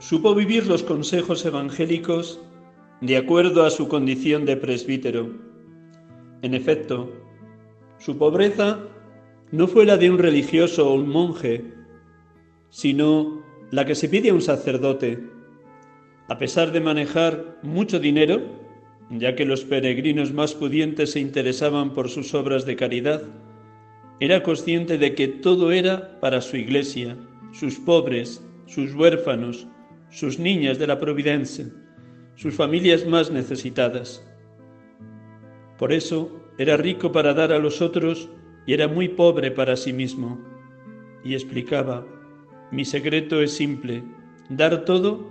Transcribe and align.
supo 0.00 0.34
vivir 0.34 0.66
los 0.66 0.82
consejos 0.82 1.44
evangélicos 1.44 2.40
de 3.00 3.16
acuerdo 3.16 3.64
a 3.64 3.70
su 3.70 3.88
condición 3.88 4.44
de 4.44 4.56
presbítero. 4.56 5.30
En 6.42 6.54
efecto, 6.54 7.12
su 7.98 8.16
pobreza 8.16 8.80
no 9.50 9.66
fue 9.66 9.84
la 9.84 9.96
de 9.96 10.10
un 10.10 10.18
religioso 10.18 10.88
o 10.88 10.94
un 10.94 11.08
monje, 11.08 11.64
sino 12.70 13.42
la 13.70 13.84
que 13.84 13.94
se 13.94 14.08
pide 14.08 14.30
a 14.30 14.34
un 14.34 14.42
sacerdote. 14.42 15.18
A 16.28 16.38
pesar 16.38 16.72
de 16.72 16.80
manejar 16.80 17.58
mucho 17.62 17.98
dinero, 17.98 18.42
ya 19.10 19.34
que 19.34 19.46
los 19.46 19.64
peregrinos 19.64 20.32
más 20.32 20.54
pudientes 20.54 21.12
se 21.12 21.20
interesaban 21.20 21.92
por 21.92 22.08
sus 22.08 22.34
obras 22.34 22.66
de 22.66 22.76
caridad, 22.76 23.22
era 24.20 24.42
consciente 24.42 24.98
de 24.98 25.14
que 25.14 25.28
todo 25.28 25.72
era 25.72 26.20
para 26.20 26.40
su 26.40 26.56
iglesia, 26.56 27.16
sus 27.52 27.78
pobres, 27.78 28.44
sus 28.66 28.94
huérfanos, 28.94 29.66
sus 30.10 30.38
niñas 30.38 30.78
de 30.78 30.86
la 30.86 30.98
Providencia, 30.98 31.66
sus 32.34 32.54
familias 32.54 33.06
más 33.06 33.30
necesitadas. 33.30 34.24
Por 35.78 35.92
eso 35.92 36.40
era 36.58 36.76
rico 36.76 37.12
para 37.12 37.34
dar 37.34 37.52
a 37.52 37.58
los 37.58 37.80
otros 37.80 38.28
y 38.66 38.72
era 38.72 38.88
muy 38.88 39.08
pobre 39.08 39.50
para 39.50 39.76
sí 39.76 39.92
mismo. 39.92 40.38
Y 41.24 41.34
explicaba, 41.34 42.06
mi 42.70 42.84
secreto 42.84 43.40
es 43.40 43.52
simple, 43.52 44.02
dar 44.48 44.84
todo 44.84 45.30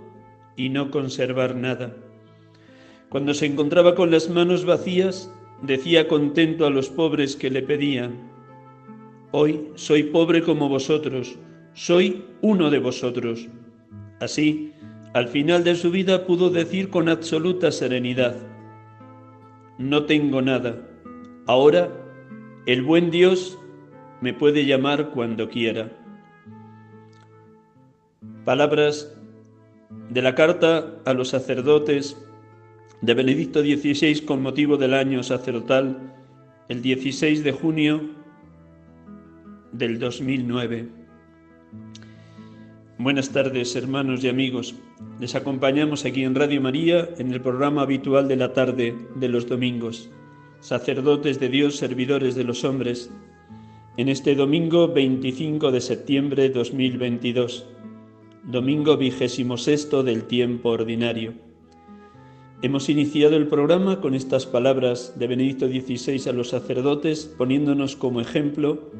y 0.56 0.68
no 0.68 0.90
conservar 0.90 1.54
nada. 1.54 1.94
Cuando 3.08 3.32
se 3.34 3.46
encontraba 3.46 3.94
con 3.94 4.10
las 4.10 4.28
manos 4.28 4.64
vacías, 4.64 5.32
decía 5.62 6.08
contento 6.08 6.66
a 6.66 6.70
los 6.70 6.88
pobres 6.88 7.36
que 7.36 7.50
le 7.50 7.62
pedían, 7.62 8.28
Hoy 9.30 9.68
soy 9.74 10.04
pobre 10.04 10.42
como 10.42 10.70
vosotros, 10.70 11.36
soy 11.74 12.24
uno 12.40 12.70
de 12.70 12.78
vosotros. 12.78 13.46
Así, 14.20 14.72
al 15.14 15.28
final 15.28 15.64
de 15.64 15.74
su 15.74 15.90
vida 15.90 16.26
pudo 16.26 16.50
decir 16.50 16.90
con 16.90 17.08
absoluta 17.08 17.70
serenidad, 17.70 18.36
No 19.78 20.06
tengo 20.06 20.42
nada, 20.42 20.76
ahora 21.46 21.88
el 22.66 22.82
buen 22.82 23.10
Dios 23.10 23.58
me 24.20 24.34
puede 24.34 24.66
llamar 24.66 25.10
cuando 25.10 25.48
quiera. 25.48 25.90
Palabras 28.44 29.16
de 30.10 30.22
la 30.22 30.34
carta 30.34 31.00
a 31.04 31.12
los 31.14 31.28
sacerdotes 31.28 32.16
de 33.00 33.14
Benedicto 33.14 33.60
XVI 33.60 34.24
con 34.24 34.42
motivo 34.42 34.76
del 34.76 34.94
año 34.94 35.22
sacerdotal, 35.22 36.12
el 36.68 36.82
16 36.82 37.44
de 37.44 37.52
junio 37.52 38.02
del 39.72 39.98
2009. 39.98 40.97
Buenas 43.00 43.30
tardes, 43.30 43.76
hermanos 43.76 44.24
y 44.24 44.28
amigos. 44.28 44.74
Les 45.20 45.36
acompañamos 45.36 46.04
aquí 46.04 46.24
en 46.24 46.34
Radio 46.34 46.60
María 46.60 47.08
en 47.18 47.32
el 47.32 47.40
programa 47.40 47.82
habitual 47.82 48.26
de 48.26 48.34
la 48.34 48.52
tarde 48.52 48.92
de 49.14 49.28
los 49.28 49.46
domingos, 49.46 50.10
sacerdotes 50.58 51.38
de 51.38 51.48
Dios, 51.48 51.76
servidores 51.76 52.34
de 52.34 52.42
los 52.42 52.64
hombres, 52.64 53.12
en 53.96 54.08
este 54.08 54.34
domingo 54.34 54.88
25 54.88 55.70
de 55.70 55.80
septiembre 55.80 56.42
de 56.42 56.50
2022, 56.50 57.68
domingo 58.42 58.96
vigésimo 58.96 59.58
sexto 59.58 60.02
del 60.02 60.24
tiempo 60.24 60.70
ordinario. 60.70 61.34
Hemos 62.62 62.88
iniciado 62.88 63.36
el 63.36 63.46
programa 63.46 64.00
con 64.00 64.16
estas 64.16 64.44
palabras 64.44 65.16
de 65.16 65.28
Benedicto 65.28 65.68
XVI 65.68 66.30
a 66.30 66.32
los 66.32 66.48
sacerdotes, 66.48 67.32
poniéndonos 67.38 67.94
como 67.94 68.20
ejemplo 68.20 68.90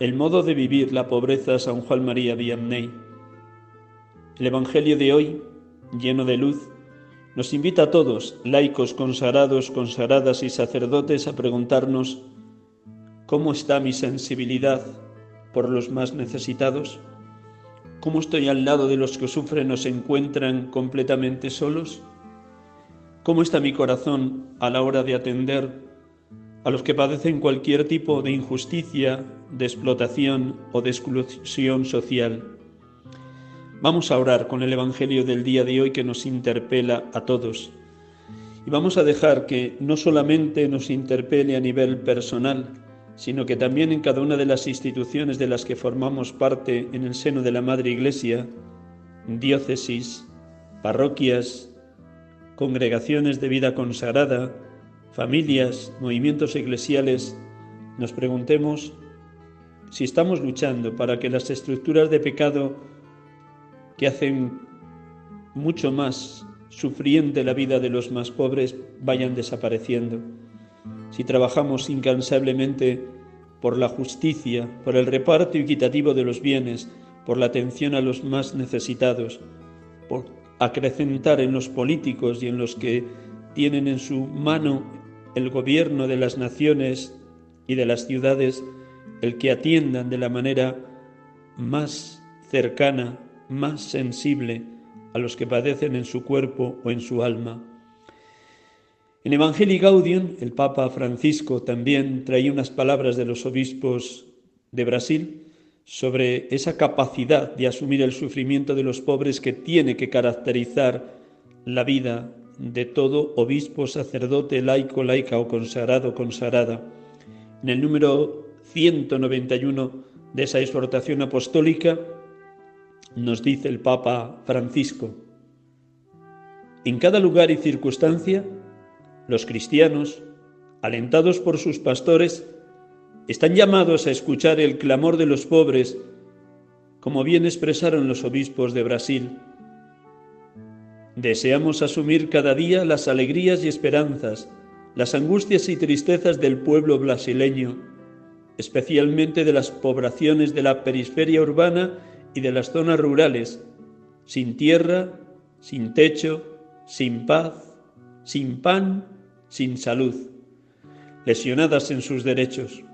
el 0.00 0.14
modo 0.14 0.44
de 0.44 0.54
vivir 0.54 0.92
la 0.92 1.08
pobreza 1.08 1.58
San 1.58 1.80
Juan 1.80 2.04
María 2.04 2.36
Vianney. 2.36 2.88
El 4.38 4.46
Evangelio 4.46 4.96
de 4.96 5.12
hoy, 5.12 5.42
lleno 5.98 6.24
de 6.24 6.36
luz, 6.36 6.68
nos 7.34 7.52
invita 7.52 7.84
a 7.84 7.90
todos, 7.90 8.38
laicos, 8.44 8.94
consagrados, 8.94 9.72
consagradas 9.72 10.44
y 10.44 10.50
sacerdotes, 10.50 11.26
a 11.26 11.34
preguntarnos 11.34 12.22
¿cómo 13.26 13.50
está 13.50 13.80
mi 13.80 13.92
sensibilidad 13.92 14.86
por 15.52 15.68
los 15.68 15.90
más 15.90 16.14
necesitados? 16.14 17.00
¿Cómo 17.98 18.20
estoy 18.20 18.48
al 18.48 18.64
lado 18.64 18.86
de 18.86 18.96
los 18.96 19.18
que 19.18 19.26
sufren 19.26 19.72
o 19.72 19.76
se 19.76 19.88
encuentran 19.88 20.70
completamente 20.70 21.50
solos? 21.50 22.02
¿Cómo 23.24 23.42
está 23.42 23.58
mi 23.58 23.72
corazón 23.72 24.46
a 24.60 24.70
la 24.70 24.80
hora 24.80 25.02
de 25.02 25.16
atender 25.16 25.87
a 26.64 26.70
los 26.70 26.82
que 26.82 26.94
padecen 26.94 27.40
cualquier 27.40 27.86
tipo 27.86 28.22
de 28.22 28.32
injusticia, 28.32 29.24
de 29.50 29.64
explotación 29.64 30.56
o 30.72 30.82
de 30.82 30.90
exclusión 30.90 31.84
social. 31.84 32.44
Vamos 33.80 34.10
a 34.10 34.18
orar 34.18 34.48
con 34.48 34.62
el 34.62 34.72
Evangelio 34.72 35.24
del 35.24 35.44
día 35.44 35.64
de 35.64 35.80
hoy 35.80 35.90
que 35.92 36.02
nos 36.02 36.26
interpela 36.26 37.04
a 37.14 37.20
todos. 37.22 37.70
Y 38.66 38.70
vamos 38.70 38.98
a 38.98 39.04
dejar 39.04 39.46
que 39.46 39.76
no 39.80 39.96
solamente 39.96 40.68
nos 40.68 40.90
interpele 40.90 41.56
a 41.56 41.60
nivel 41.60 41.98
personal, 41.98 42.74
sino 43.14 43.46
que 43.46 43.56
también 43.56 43.92
en 43.92 44.00
cada 44.00 44.20
una 44.20 44.36
de 44.36 44.46
las 44.46 44.66
instituciones 44.66 45.38
de 45.38 45.46
las 45.46 45.64
que 45.64 45.76
formamos 45.76 46.32
parte 46.32 46.88
en 46.92 47.04
el 47.04 47.14
seno 47.14 47.42
de 47.42 47.52
la 47.52 47.62
Madre 47.62 47.90
Iglesia, 47.90 48.46
diócesis, 49.26 50.26
parroquias, 50.82 51.70
congregaciones 52.56 53.40
de 53.40 53.48
vida 53.48 53.74
consagrada, 53.74 54.52
familias, 55.18 55.92
movimientos 56.00 56.54
eclesiales, 56.54 57.36
nos 57.98 58.12
preguntemos 58.12 58.92
si 59.90 60.04
estamos 60.04 60.38
luchando 60.40 60.94
para 60.94 61.18
que 61.18 61.28
las 61.28 61.50
estructuras 61.50 62.08
de 62.08 62.20
pecado 62.20 62.76
que 63.96 64.06
hacen 64.06 64.60
mucho 65.56 65.90
más 65.90 66.46
sufriente 66.68 67.42
la 67.42 67.52
vida 67.52 67.80
de 67.80 67.90
los 67.90 68.12
más 68.12 68.30
pobres 68.30 68.76
vayan 69.00 69.34
desapareciendo. 69.34 70.20
Si 71.10 71.24
trabajamos 71.24 71.90
incansablemente 71.90 73.04
por 73.60 73.76
la 73.76 73.88
justicia, 73.88 74.68
por 74.84 74.94
el 74.94 75.06
reparto 75.06 75.58
equitativo 75.58 76.14
de 76.14 76.22
los 76.22 76.40
bienes, 76.40 76.88
por 77.26 77.38
la 77.38 77.46
atención 77.46 77.96
a 77.96 78.00
los 78.00 78.22
más 78.22 78.54
necesitados, 78.54 79.40
por 80.08 80.26
acrecentar 80.60 81.40
en 81.40 81.50
los 81.50 81.68
políticos 81.68 82.40
y 82.40 82.46
en 82.46 82.58
los 82.58 82.76
que 82.76 83.04
tienen 83.54 83.88
en 83.88 83.98
su 83.98 84.20
mano 84.20 84.97
el 85.38 85.50
gobierno 85.50 86.06
de 86.06 86.16
las 86.16 86.36
naciones 86.36 87.14
y 87.66 87.76
de 87.76 87.86
las 87.86 88.06
ciudades 88.06 88.62
el 89.22 89.38
que 89.38 89.50
atiendan 89.50 90.10
de 90.10 90.18
la 90.18 90.28
manera 90.28 90.76
más 91.56 92.22
cercana, 92.50 93.18
más 93.48 93.80
sensible 93.82 94.62
a 95.14 95.18
los 95.18 95.36
que 95.36 95.46
padecen 95.46 95.96
en 95.96 96.04
su 96.04 96.22
cuerpo 96.24 96.78
o 96.84 96.90
en 96.90 97.00
su 97.00 97.22
alma. 97.22 97.64
En 99.24 99.32
Evangelii 99.32 99.78
Gaudium, 99.78 100.36
el 100.40 100.52
Papa 100.52 100.88
Francisco 100.90 101.62
también 101.62 102.24
traía 102.24 102.52
unas 102.52 102.70
palabras 102.70 103.16
de 103.16 103.24
los 103.24 103.44
obispos 103.46 104.26
de 104.70 104.84
Brasil 104.84 105.46
sobre 105.84 106.54
esa 106.54 106.76
capacidad 106.76 107.54
de 107.54 107.66
asumir 107.66 108.02
el 108.02 108.12
sufrimiento 108.12 108.74
de 108.74 108.82
los 108.82 109.00
pobres 109.00 109.40
que 109.40 109.52
tiene 109.52 109.96
que 109.96 110.10
caracterizar 110.10 111.18
la 111.64 111.84
vida 111.84 112.34
de 112.58 112.84
todo 112.84 113.32
obispo, 113.36 113.86
sacerdote, 113.86 114.60
laico, 114.62 115.02
laica 115.04 115.38
o 115.38 115.48
consagrado, 115.48 116.14
consagrada. 116.14 116.82
En 117.62 117.68
el 117.68 117.80
número 117.80 118.46
191 118.64 120.04
de 120.34 120.42
esa 120.42 120.60
exhortación 120.60 121.22
apostólica 121.22 121.98
nos 123.16 123.42
dice 123.42 123.68
el 123.68 123.80
Papa 123.80 124.42
Francisco, 124.44 125.14
en 126.84 126.98
cada 126.98 127.18
lugar 127.18 127.50
y 127.50 127.56
circunstancia, 127.56 128.44
los 129.26 129.44
cristianos, 129.46 130.22
alentados 130.80 131.40
por 131.40 131.58
sus 131.58 131.78
pastores, 131.78 132.48
están 133.26 133.54
llamados 133.54 134.06
a 134.06 134.10
escuchar 134.10 134.58
el 134.58 134.78
clamor 134.78 135.16
de 135.16 135.26
los 135.26 135.44
pobres, 135.44 135.98
como 137.00 137.24
bien 137.24 137.44
expresaron 137.44 138.08
los 138.08 138.24
obispos 138.24 138.72
de 138.74 138.82
Brasil. 138.84 139.38
Deseamos 141.20 141.82
asumir 141.82 142.28
cada 142.28 142.54
día 142.54 142.84
las 142.84 143.08
alegrías 143.08 143.64
y 143.64 143.68
esperanzas, 143.68 144.48
las 144.94 145.16
angustias 145.16 145.68
y 145.68 145.76
tristezas 145.76 146.38
del 146.38 146.58
pueblo 146.58 146.96
brasileño, 147.00 147.76
especialmente 148.56 149.44
de 149.44 149.52
las 149.52 149.72
poblaciones 149.72 150.54
de 150.54 150.62
la 150.62 150.84
periferia 150.84 151.42
urbana 151.42 151.98
y 152.34 152.40
de 152.40 152.52
las 152.52 152.70
zonas 152.70 153.00
rurales, 153.00 153.60
sin 154.26 154.56
tierra, 154.56 155.18
sin 155.58 155.92
techo, 155.92 156.56
sin 156.86 157.26
paz, 157.26 157.74
sin 158.22 158.62
pan, 158.62 159.04
sin 159.48 159.76
salud, 159.76 160.14
lesionadas 161.26 161.90
en 161.90 162.00
sus 162.00 162.22
derechos. 162.22 162.84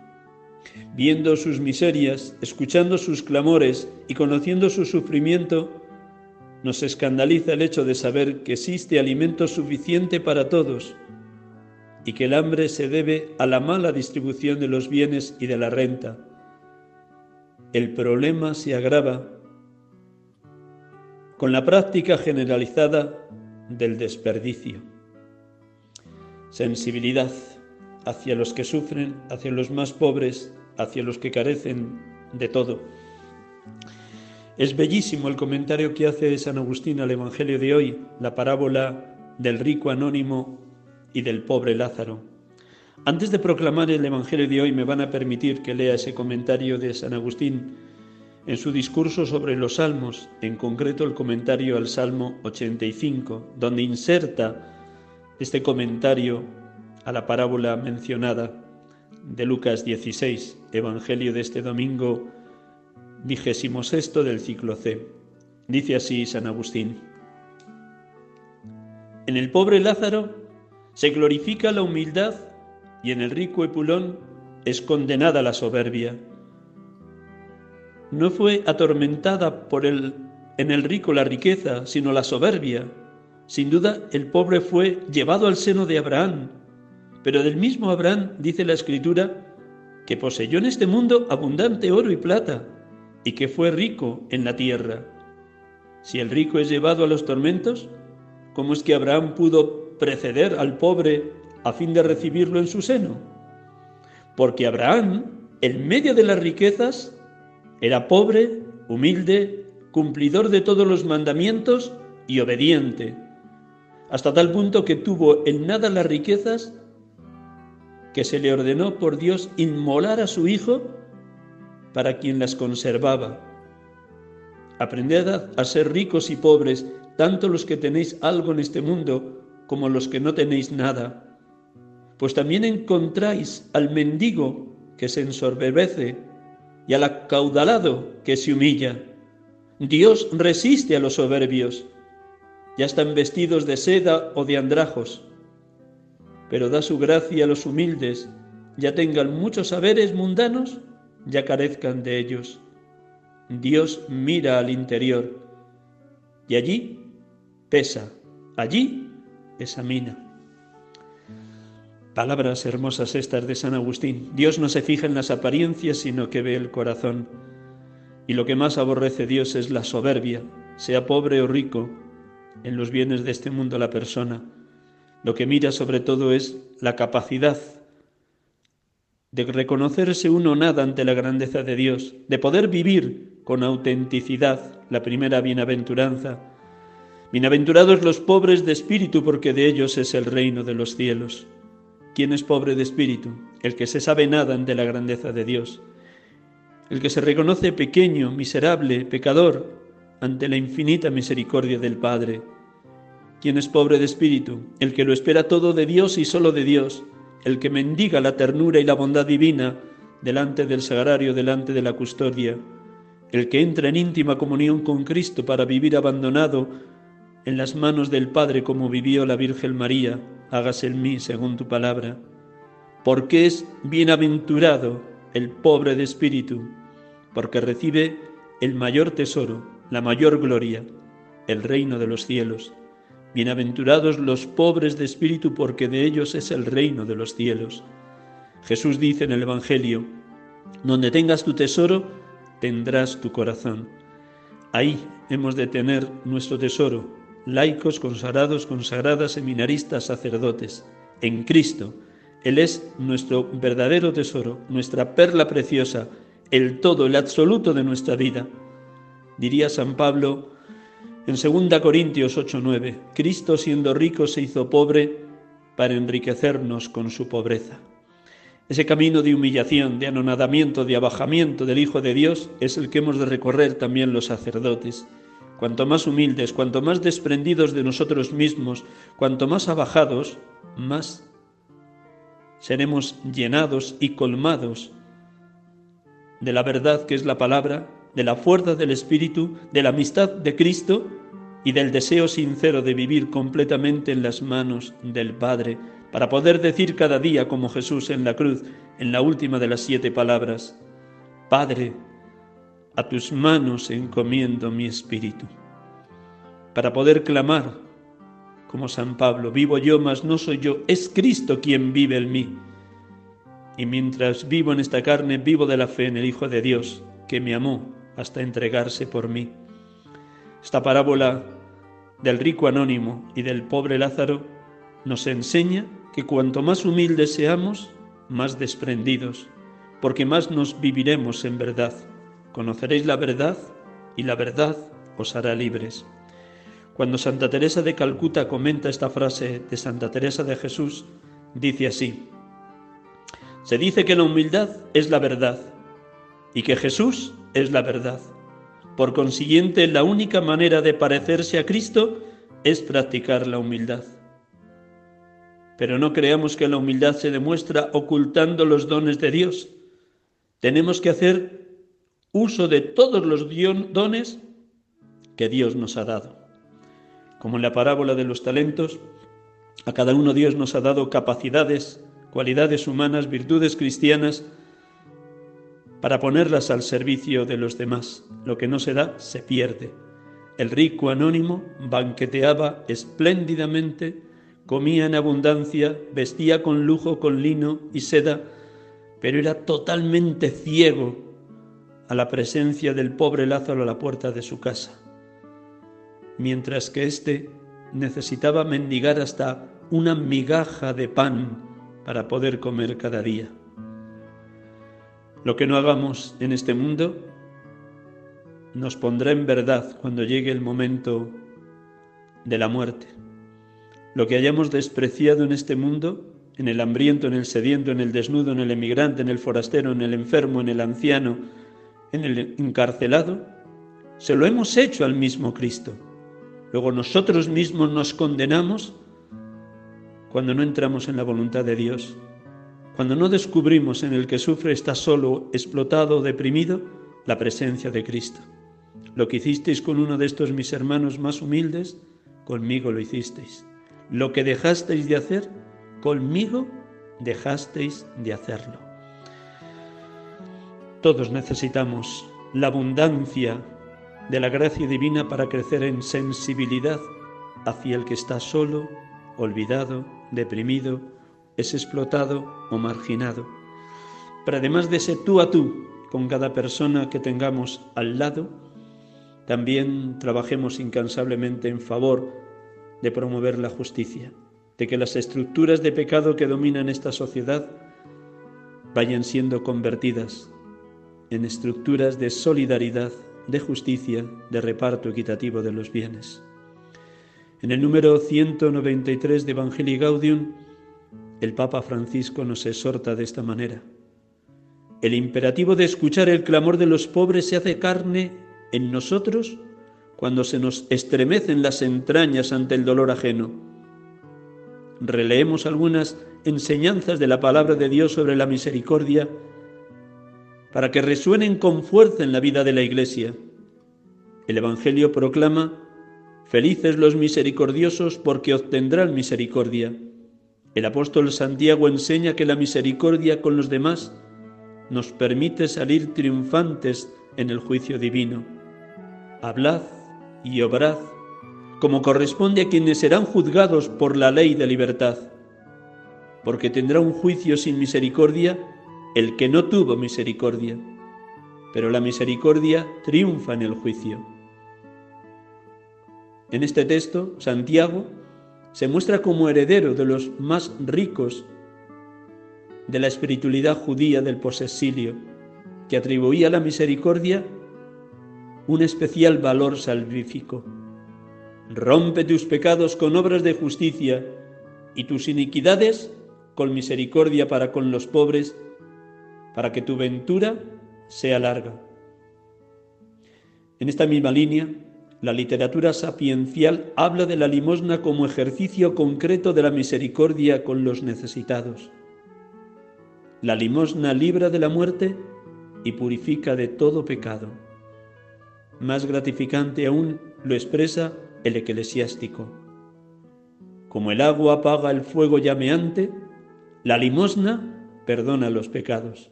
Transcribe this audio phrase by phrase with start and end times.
[0.97, 5.84] Viendo sus miserias, escuchando sus clamores y conociendo su sufrimiento,
[6.65, 10.97] nos escandaliza el hecho de saber que existe alimento suficiente para todos
[12.07, 15.59] y que el hambre se debe a la mala distribución de los bienes y de
[15.59, 16.19] la renta.
[17.75, 19.31] El problema se agrava
[21.37, 23.29] con la práctica generalizada
[23.69, 24.83] del desperdicio.
[26.49, 27.31] Sensibilidad
[28.07, 32.01] hacia los que sufren, hacia los más pobres, hacia los que carecen
[32.33, 32.81] de todo.
[34.57, 39.59] Es bellísimo el comentario que hace San Agustín al Evangelio de hoy, la parábola del
[39.59, 40.61] rico anónimo
[41.13, 42.21] y del pobre Lázaro.
[43.05, 46.79] Antes de proclamar el Evangelio de hoy me van a permitir que lea ese comentario
[46.79, 47.75] de San Agustín
[48.47, 54.73] en su discurso sobre los salmos, en concreto el comentario al Salmo 85, donde inserta
[55.41, 56.45] este comentario
[57.05, 58.53] a la parábola mencionada
[59.25, 62.29] de Lucas 16, Evangelio de este domingo
[63.25, 65.07] vigésimo sexto del ciclo C.
[65.67, 67.01] Dice así San Agustín.
[69.27, 70.35] En el pobre Lázaro
[70.93, 72.35] se glorifica la humildad
[73.03, 74.19] y en el rico Epulón
[74.65, 76.15] es condenada la soberbia
[78.15, 80.15] no fue atormentada por el,
[80.59, 82.87] en el rico la riqueza, sino la soberbia.
[83.47, 86.49] Sin duda, el pobre fue llevado al seno de Abraham,
[87.23, 89.55] pero del mismo Abraham dice la Escritura
[90.07, 92.65] que poseyó en este mundo abundante oro y plata,
[93.25, 95.05] y que fue rico en la tierra.
[96.03, 97.89] Si el rico es llevado a los tormentos,
[98.53, 101.33] ¿cómo es que Abraham pudo preceder al pobre
[101.65, 103.17] a fin de recibirlo en su seno?
[104.37, 105.25] Porque Abraham,
[105.63, 107.17] en medio de las riquezas,
[107.81, 111.93] era pobre, humilde, cumplidor de todos los mandamientos
[112.27, 113.17] y obediente,
[114.11, 116.75] hasta tal punto que tuvo en nada las riquezas
[118.13, 120.83] que se le ordenó por Dios inmolar a su hijo
[121.95, 123.41] para quien las conservaba.
[124.79, 126.85] Aprended a ser ricos y pobres,
[127.17, 131.39] tanto los que tenéis algo en este mundo como los que no tenéis nada,
[132.19, 136.17] pues también encontráis al mendigo que se ensorbebece
[136.87, 139.01] y al acaudalado que se humilla.
[139.79, 141.87] Dios resiste a los soberbios.
[142.77, 145.25] Ya están vestidos de seda o de andrajos,
[146.51, 148.29] pero da su gracia a los humildes,
[148.77, 150.81] ya tengan muchos saberes mundanos,
[151.27, 152.61] ya carezcan de ellos.
[153.49, 155.39] Dios mira al interior
[156.49, 157.01] y allí
[157.69, 158.11] pesa,
[158.57, 159.11] allí
[159.59, 160.21] examina.
[162.15, 164.31] Palabras hermosas estas de San Agustín.
[164.35, 167.29] Dios no se fija en las apariencias, sino que ve el corazón.
[168.27, 170.43] Y lo que más aborrece Dios es la soberbia,
[170.77, 171.91] sea pobre o rico,
[172.63, 174.43] en los bienes de este mundo la persona.
[175.25, 177.59] Lo que mira sobre todo es la capacidad
[179.35, 185.03] de reconocerse uno nada ante la grandeza de Dios, de poder vivir con autenticidad la
[185.03, 186.39] primera bienaventuranza.
[187.33, 191.49] Bienaventurados los pobres de espíritu, porque de ellos es el reino de los cielos.
[192.15, 193.31] ¿Quién es pobre de espíritu?
[193.65, 195.83] El que se sabe nada ante la grandeza de Dios.
[196.89, 199.69] El que se reconoce pequeño, miserable, pecador
[200.21, 202.41] ante la infinita misericordia del Padre.
[203.41, 204.61] ¿Quién es pobre de espíritu?
[204.79, 207.03] El que lo espera todo de Dios y solo de Dios.
[207.45, 209.77] El que mendiga la ternura y la bondad divina
[210.23, 212.57] delante del sagrario, delante de la custodia.
[213.31, 216.69] El que entra en íntima comunión con Cristo para vivir abandonado
[217.45, 220.19] en las manos del Padre como vivió la Virgen María
[220.51, 222.17] hágase en mí según tu palabra,
[223.03, 225.03] porque es bienaventurado
[225.35, 226.63] el pobre de espíritu,
[227.35, 228.17] porque recibe
[228.61, 230.85] el mayor tesoro, la mayor gloria,
[231.49, 232.73] el reino de los cielos.
[233.35, 237.83] Bienaventurados los pobres de espíritu, porque de ellos es el reino de los cielos.
[238.63, 240.05] Jesús dice en el Evangelio,
[240.85, 242.05] donde tengas tu tesoro,
[242.61, 243.89] tendrás tu corazón.
[244.71, 247.09] Ahí hemos de tener nuestro tesoro,
[247.45, 250.87] laicos, consagrados, consagradas, seminaristas, sacerdotes,
[251.21, 251.93] en Cristo.
[252.45, 256.09] Él es nuestro verdadero tesoro, nuestra perla preciosa,
[256.53, 258.47] el todo, el absoluto de nuestra vida.
[259.39, 260.54] Diría San Pablo
[261.27, 265.25] en 2 Corintios 8:9, Cristo siendo rico se hizo pobre
[265.77, 267.79] para enriquecernos con su pobreza.
[268.69, 272.99] Ese camino de humillación, de anonadamiento, de abajamiento del Hijo de Dios es el que
[272.99, 275.07] hemos de recorrer también los sacerdotes.
[275.59, 278.85] Cuanto más humildes, cuanto más desprendidos de nosotros mismos,
[279.17, 280.39] cuanto más abajados,
[280.77, 281.29] más
[282.59, 284.93] seremos llenados y colmados
[286.41, 290.31] de la verdad que es la palabra, de la fuerza del Espíritu, de la amistad
[290.31, 291.07] de Cristo
[291.65, 295.79] y del deseo sincero de vivir completamente en las manos del Padre,
[296.13, 298.63] para poder decir cada día como Jesús en la cruz,
[298.99, 300.79] en la última de las siete palabras,
[301.49, 301.93] Padre,
[302.97, 305.47] a tus manos encomiendo mi espíritu.
[306.75, 307.75] Para poder clamar,
[308.69, 312.59] como San Pablo, vivo yo, mas no soy yo, es Cristo quien vive en mí.
[313.77, 317.03] Y mientras vivo en esta carne, vivo de la fe en el Hijo de Dios,
[317.27, 319.53] que me amó hasta entregarse por mí.
[320.63, 321.43] Esta parábola
[322.23, 324.47] del rico anónimo y del pobre Lázaro
[325.05, 327.91] nos enseña que cuanto más humildes seamos,
[328.29, 329.49] más desprendidos,
[330.01, 331.93] porque más nos viviremos en verdad.
[332.53, 333.59] Conoceréis la verdad
[334.17, 334.77] y la verdad
[335.19, 336.07] os hará libres.
[336.95, 341.05] Cuando Santa Teresa de Calcuta comenta esta frase de Santa Teresa de Jesús,
[341.55, 342.29] dice así,
[343.65, 345.59] se dice que la humildad es la verdad
[346.55, 348.21] y que Jesús es la verdad.
[348.97, 352.23] Por consiguiente, la única manera de parecerse a Cristo
[352.63, 354.05] es practicar la humildad.
[355.77, 359.69] Pero no creamos que la humildad se demuestra ocultando los dones de Dios.
[360.61, 361.65] Tenemos que hacer
[362.33, 363.49] uso de todos los
[363.93, 364.39] dones
[365.37, 366.39] que Dios nos ha dado.
[367.41, 369.01] Como en la parábola de los talentos,
[369.85, 374.45] a cada uno Dios nos ha dado capacidades, cualidades humanas, virtudes cristianas,
[376.05, 378.25] para ponerlas al servicio de los demás.
[378.45, 379.91] Lo que no se da, se pierde.
[380.59, 384.23] El rico anónimo banqueteaba espléndidamente
[384.67, 388.43] comía en abundancia, vestía con lujo, con lino y seda,
[389.23, 391.17] pero era totalmente ciego
[392.11, 395.01] a la presencia del pobre Lázaro a la puerta de su casa,
[396.37, 397.49] mientras que éste
[397.95, 401.65] necesitaba mendigar hasta una migaja de pan
[402.05, 403.49] para poder comer cada día.
[405.45, 407.17] Lo que no hagamos en este mundo
[408.73, 411.31] nos pondrá en verdad cuando llegue el momento
[412.45, 413.07] de la muerte.
[414.15, 416.25] Lo que hayamos despreciado en este mundo,
[416.57, 419.93] en el hambriento, en el sediento, en el desnudo, en el emigrante, en el forastero,
[419.93, 421.37] en el enfermo, en el anciano,
[422.13, 423.47] en el encarcelado,
[424.19, 425.95] se lo hemos hecho al mismo Cristo.
[426.73, 428.95] Luego nosotros mismos nos condenamos
[430.31, 432.17] cuando no entramos en la voluntad de Dios,
[432.97, 436.81] cuando no descubrimos en el que sufre está solo, explotado, deprimido,
[437.27, 438.41] la presencia de Cristo.
[439.17, 442.01] Lo que hicisteis con uno de estos mis hermanos más humildes,
[442.45, 443.67] conmigo lo hicisteis.
[444.11, 445.51] Lo que dejasteis de hacer,
[446.03, 446.69] conmigo
[447.21, 448.79] dejasteis de hacerlo.
[451.01, 453.61] Todos necesitamos la abundancia
[454.31, 457.01] de la gracia divina para crecer en sensibilidad
[457.67, 458.89] hacia el que está solo,
[459.37, 461.01] olvidado, deprimido,
[461.57, 463.47] es explotado o marginado.
[464.45, 468.49] Pero además de ese tú a tú con cada persona que tengamos al lado,
[469.47, 472.33] también trabajemos incansablemente en favor
[473.03, 474.33] de promover la justicia,
[474.79, 477.71] de que las estructuras de pecado que dominan esta sociedad
[478.95, 480.51] vayan siendo convertidas
[481.31, 483.13] en estructuras de solidaridad,
[483.49, 486.43] de justicia, de reparto equitativo de los bienes.
[487.61, 490.53] En el número 193 de Evangelii Gaudium,
[491.45, 493.83] el Papa Francisco nos exhorta de esta manera.
[495.03, 498.33] El imperativo de escuchar el clamor de los pobres se hace carne
[498.73, 499.59] en nosotros
[500.17, 503.51] cuando se nos estremecen las entrañas ante el dolor ajeno.
[505.01, 509.29] Releemos algunas enseñanzas de la palabra de Dios sobre la misericordia
[510.73, 513.35] para que resuenen con fuerza en la vida de la Iglesia.
[514.49, 515.81] El Evangelio proclama,
[516.47, 519.95] Felices los misericordiosos porque obtendrán misericordia.
[520.75, 524.13] El apóstol Santiago enseña que la misericordia con los demás
[524.91, 528.45] nos permite salir triunfantes en el juicio divino.
[529.41, 529.83] Hablad
[530.43, 530.97] y obrad
[531.81, 535.19] como corresponde a quienes serán juzgados por la ley de libertad,
[536.43, 538.59] porque tendrá un juicio sin misericordia
[539.15, 540.77] el que no tuvo misericordia,
[541.73, 544.25] pero la misericordia triunfa en el juicio.
[546.51, 548.07] En este texto, Santiago
[548.75, 551.47] se muestra como heredero de los más ricos
[552.89, 555.15] de la espiritualidad judía del posesilio,
[555.89, 557.45] que atribuía a la misericordia
[558.67, 560.65] un especial valor salvífico.
[561.71, 564.27] Rompe tus pecados con obras de justicia
[564.97, 566.13] y tus iniquidades
[566.57, 568.57] con misericordia para con los pobres,
[569.55, 570.59] para que tu ventura
[571.07, 571.81] sea larga.
[573.79, 574.67] En esta misma línea,
[575.25, 581.03] la literatura sapiencial habla de la limosna como ejercicio concreto de la misericordia con los
[581.03, 581.91] necesitados.
[583.41, 585.17] La limosna libra de la muerte
[585.83, 587.49] y purifica de todo pecado.
[588.81, 592.53] Más gratificante aún lo expresa el eclesiástico.
[593.89, 596.13] Como el agua apaga el fuego llameante,
[596.83, 599.31] la limosna perdona los pecados.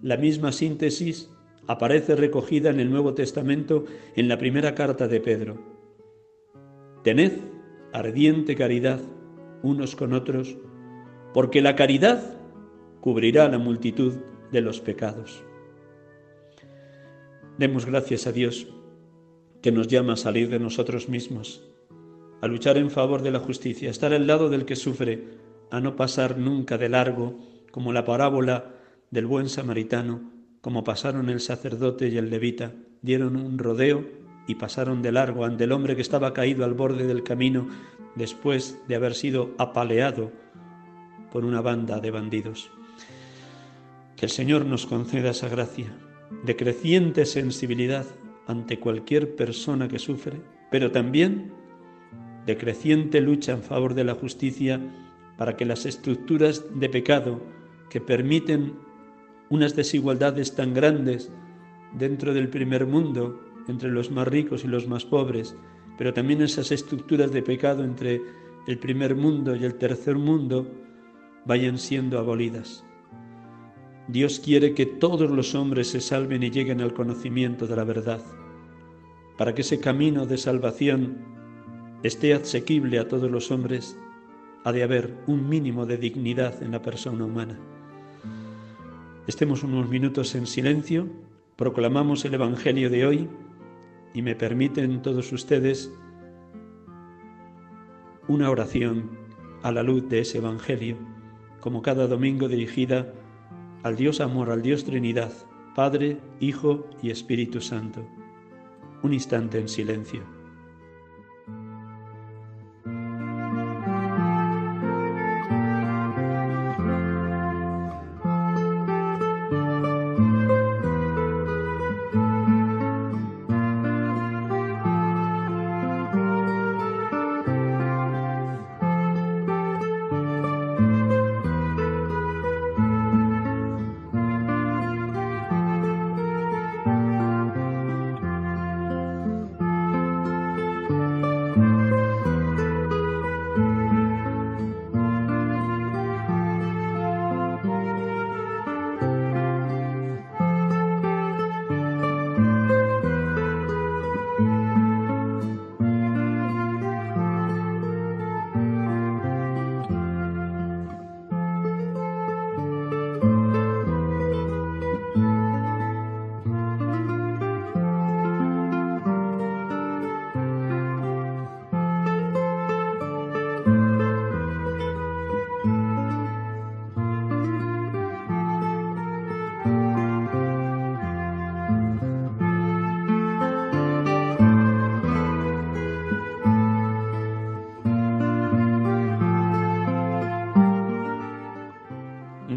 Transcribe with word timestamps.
La 0.00 0.16
misma 0.16 0.50
síntesis 0.50 1.30
aparece 1.68 2.16
recogida 2.16 2.70
en 2.70 2.80
el 2.80 2.90
Nuevo 2.90 3.14
Testamento 3.14 3.84
en 4.16 4.26
la 4.26 4.38
primera 4.38 4.74
carta 4.74 5.06
de 5.06 5.20
Pedro. 5.20 5.58
Tened 7.04 7.32
ardiente 7.92 8.56
caridad 8.56 9.00
unos 9.62 9.94
con 9.94 10.14
otros, 10.14 10.56
porque 11.34 11.60
la 11.60 11.76
caridad 11.76 12.38
cubrirá 13.00 13.48
la 13.48 13.58
multitud 13.58 14.14
de 14.50 14.62
los 14.62 14.80
pecados. 14.80 15.44
Demos 17.58 17.86
gracias 17.86 18.26
a 18.26 18.32
Dios 18.32 18.66
que 19.60 19.70
nos 19.70 19.88
llama 19.88 20.14
a 20.14 20.16
salir 20.16 20.48
de 20.48 20.58
nosotros 20.58 21.08
mismos, 21.08 21.68
a 22.40 22.46
luchar 22.46 22.78
en 22.78 22.90
favor 22.90 23.20
de 23.20 23.32
la 23.32 23.40
justicia, 23.40 23.88
a 23.88 23.90
estar 23.90 24.14
al 24.14 24.26
lado 24.26 24.48
del 24.48 24.64
que 24.64 24.76
sufre, 24.76 25.24
a 25.70 25.80
no 25.80 25.96
pasar 25.96 26.38
nunca 26.38 26.78
de 26.78 26.88
largo, 26.88 27.38
como 27.72 27.92
la 27.92 28.04
parábola 28.04 28.76
del 29.10 29.26
buen 29.26 29.48
samaritano, 29.48 30.37
como 30.60 30.84
pasaron 30.84 31.28
el 31.30 31.40
sacerdote 31.40 32.08
y 32.08 32.18
el 32.18 32.30
levita, 32.30 32.72
dieron 33.02 33.36
un 33.36 33.58
rodeo 33.58 34.04
y 34.46 34.56
pasaron 34.56 35.02
de 35.02 35.12
largo 35.12 35.44
ante 35.44 35.64
el 35.64 35.72
hombre 35.72 35.94
que 35.94 36.02
estaba 36.02 36.32
caído 36.32 36.64
al 36.64 36.74
borde 36.74 37.06
del 37.06 37.22
camino 37.22 37.68
después 38.16 38.80
de 38.88 38.96
haber 38.96 39.14
sido 39.14 39.54
apaleado 39.58 40.32
por 41.30 41.44
una 41.44 41.60
banda 41.60 42.00
de 42.00 42.10
bandidos. 42.10 42.70
Que 44.16 44.26
el 44.26 44.30
Señor 44.30 44.64
nos 44.64 44.86
conceda 44.86 45.30
esa 45.30 45.48
gracia 45.48 45.94
de 46.44 46.56
creciente 46.56 47.24
sensibilidad 47.26 48.06
ante 48.46 48.80
cualquier 48.80 49.36
persona 49.36 49.88
que 49.88 49.98
sufre, 49.98 50.40
pero 50.70 50.90
también 50.90 51.52
de 52.46 52.56
creciente 52.56 53.20
lucha 53.20 53.52
en 53.52 53.62
favor 53.62 53.94
de 53.94 54.04
la 54.04 54.14
justicia 54.14 54.80
para 55.36 55.56
que 55.56 55.66
las 55.66 55.86
estructuras 55.86 56.64
de 56.74 56.88
pecado 56.88 57.40
que 57.90 58.00
permiten 58.00 58.74
unas 59.50 59.74
desigualdades 59.76 60.54
tan 60.54 60.74
grandes 60.74 61.30
dentro 61.92 62.34
del 62.34 62.48
primer 62.48 62.86
mundo, 62.86 63.40
entre 63.68 63.90
los 63.90 64.10
más 64.10 64.28
ricos 64.28 64.64
y 64.64 64.68
los 64.68 64.86
más 64.86 65.04
pobres, 65.04 65.56
pero 65.96 66.14
también 66.14 66.42
esas 66.42 66.70
estructuras 66.70 67.32
de 67.32 67.42
pecado 67.42 67.84
entre 67.84 68.20
el 68.66 68.78
primer 68.78 69.16
mundo 69.16 69.56
y 69.56 69.64
el 69.64 69.74
tercer 69.74 70.16
mundo, 70.16 70.70
vayan 71.44 71.78
siendo 71.78 72.18
abolidas. 72.18 72.84
Dios 74.08 74.40
quiere 74.40 74.74
que 74.74 74.86
todos 74.86 75.30
los 75.30 75.54
hombres 75.54 75.88
se 75.88 76.00
salven 76.00 76.42
y 76.42 76.50
lleguen 76.50 76.80
al 76.80 76.94
conocimiento 76.94 77.66
de 77.66 77.76
la 77.76 77.84
verdad, 77.84 78.22
para 79.36 79.54
que 79.54 79.62
ese 79.62 79.80
camino 79.80 80.26
de 80.26 80.38
salvación 80.38 81.18
esté 82.02 82.34
asequible 82.34 82.98
a 82.98 83.08
todos 83.08 83.30
los 83.30 83.50
hombres, 83.50 83.98
ha 84.64 84.72
de 84.72 84.82
haber 84.82 85.16
un 85.26 85.48
mínimo 85.48 85.86
de 85.86 85.96
dignidad 85.96 86.62
en 86.62 86.72
la 86.72 86.82
persona 86.82 87.24
humana. 87.24 87.58
Estemos 89.28 89.62
unos 89.62 89.90
minutos 89.90 90.34
en 90.34 90.46
silencio, 90.46 91.06
proclamamos 91.54 92.24
el 92.24 92.32
Evangelio 92.32 92.88
de 92.88 93.04
hoy 93.04 93.28
y 94.14 94.22
me 94.22 94.34
permiten 94.34 95.02
todos 95.02 95.30
ustedes 95.32 95.92
una 98.26 98.50
oración 98.50 99.10
a 99.62 99.70
la 99.70 99.82
luz 99.82 100.08
de 100.08 100.20
ese 100.20 100.38
Evangelio, 100.38 100.96
como 101.60 101.82
cada 101.82 102.06
domingo 102.06 102.48
dirigida 102.48 103.12
al 103.82 103.96
Dios 103.96 104.22
amor, 104.22 104.50
al 104.50 104.62
Dios 104.62 104.84
Trinidad, 104.84 105.32
Padre, 105.74 106.16
Hijo 106.40 106.86
y 107.02 107.10
Espíritu 107.10 107.60
Santo. 107.60 108.08
Un 109.02 109.12
instante 109.12 109.58
en 109.58 109.68
silencio. 109.68 110.37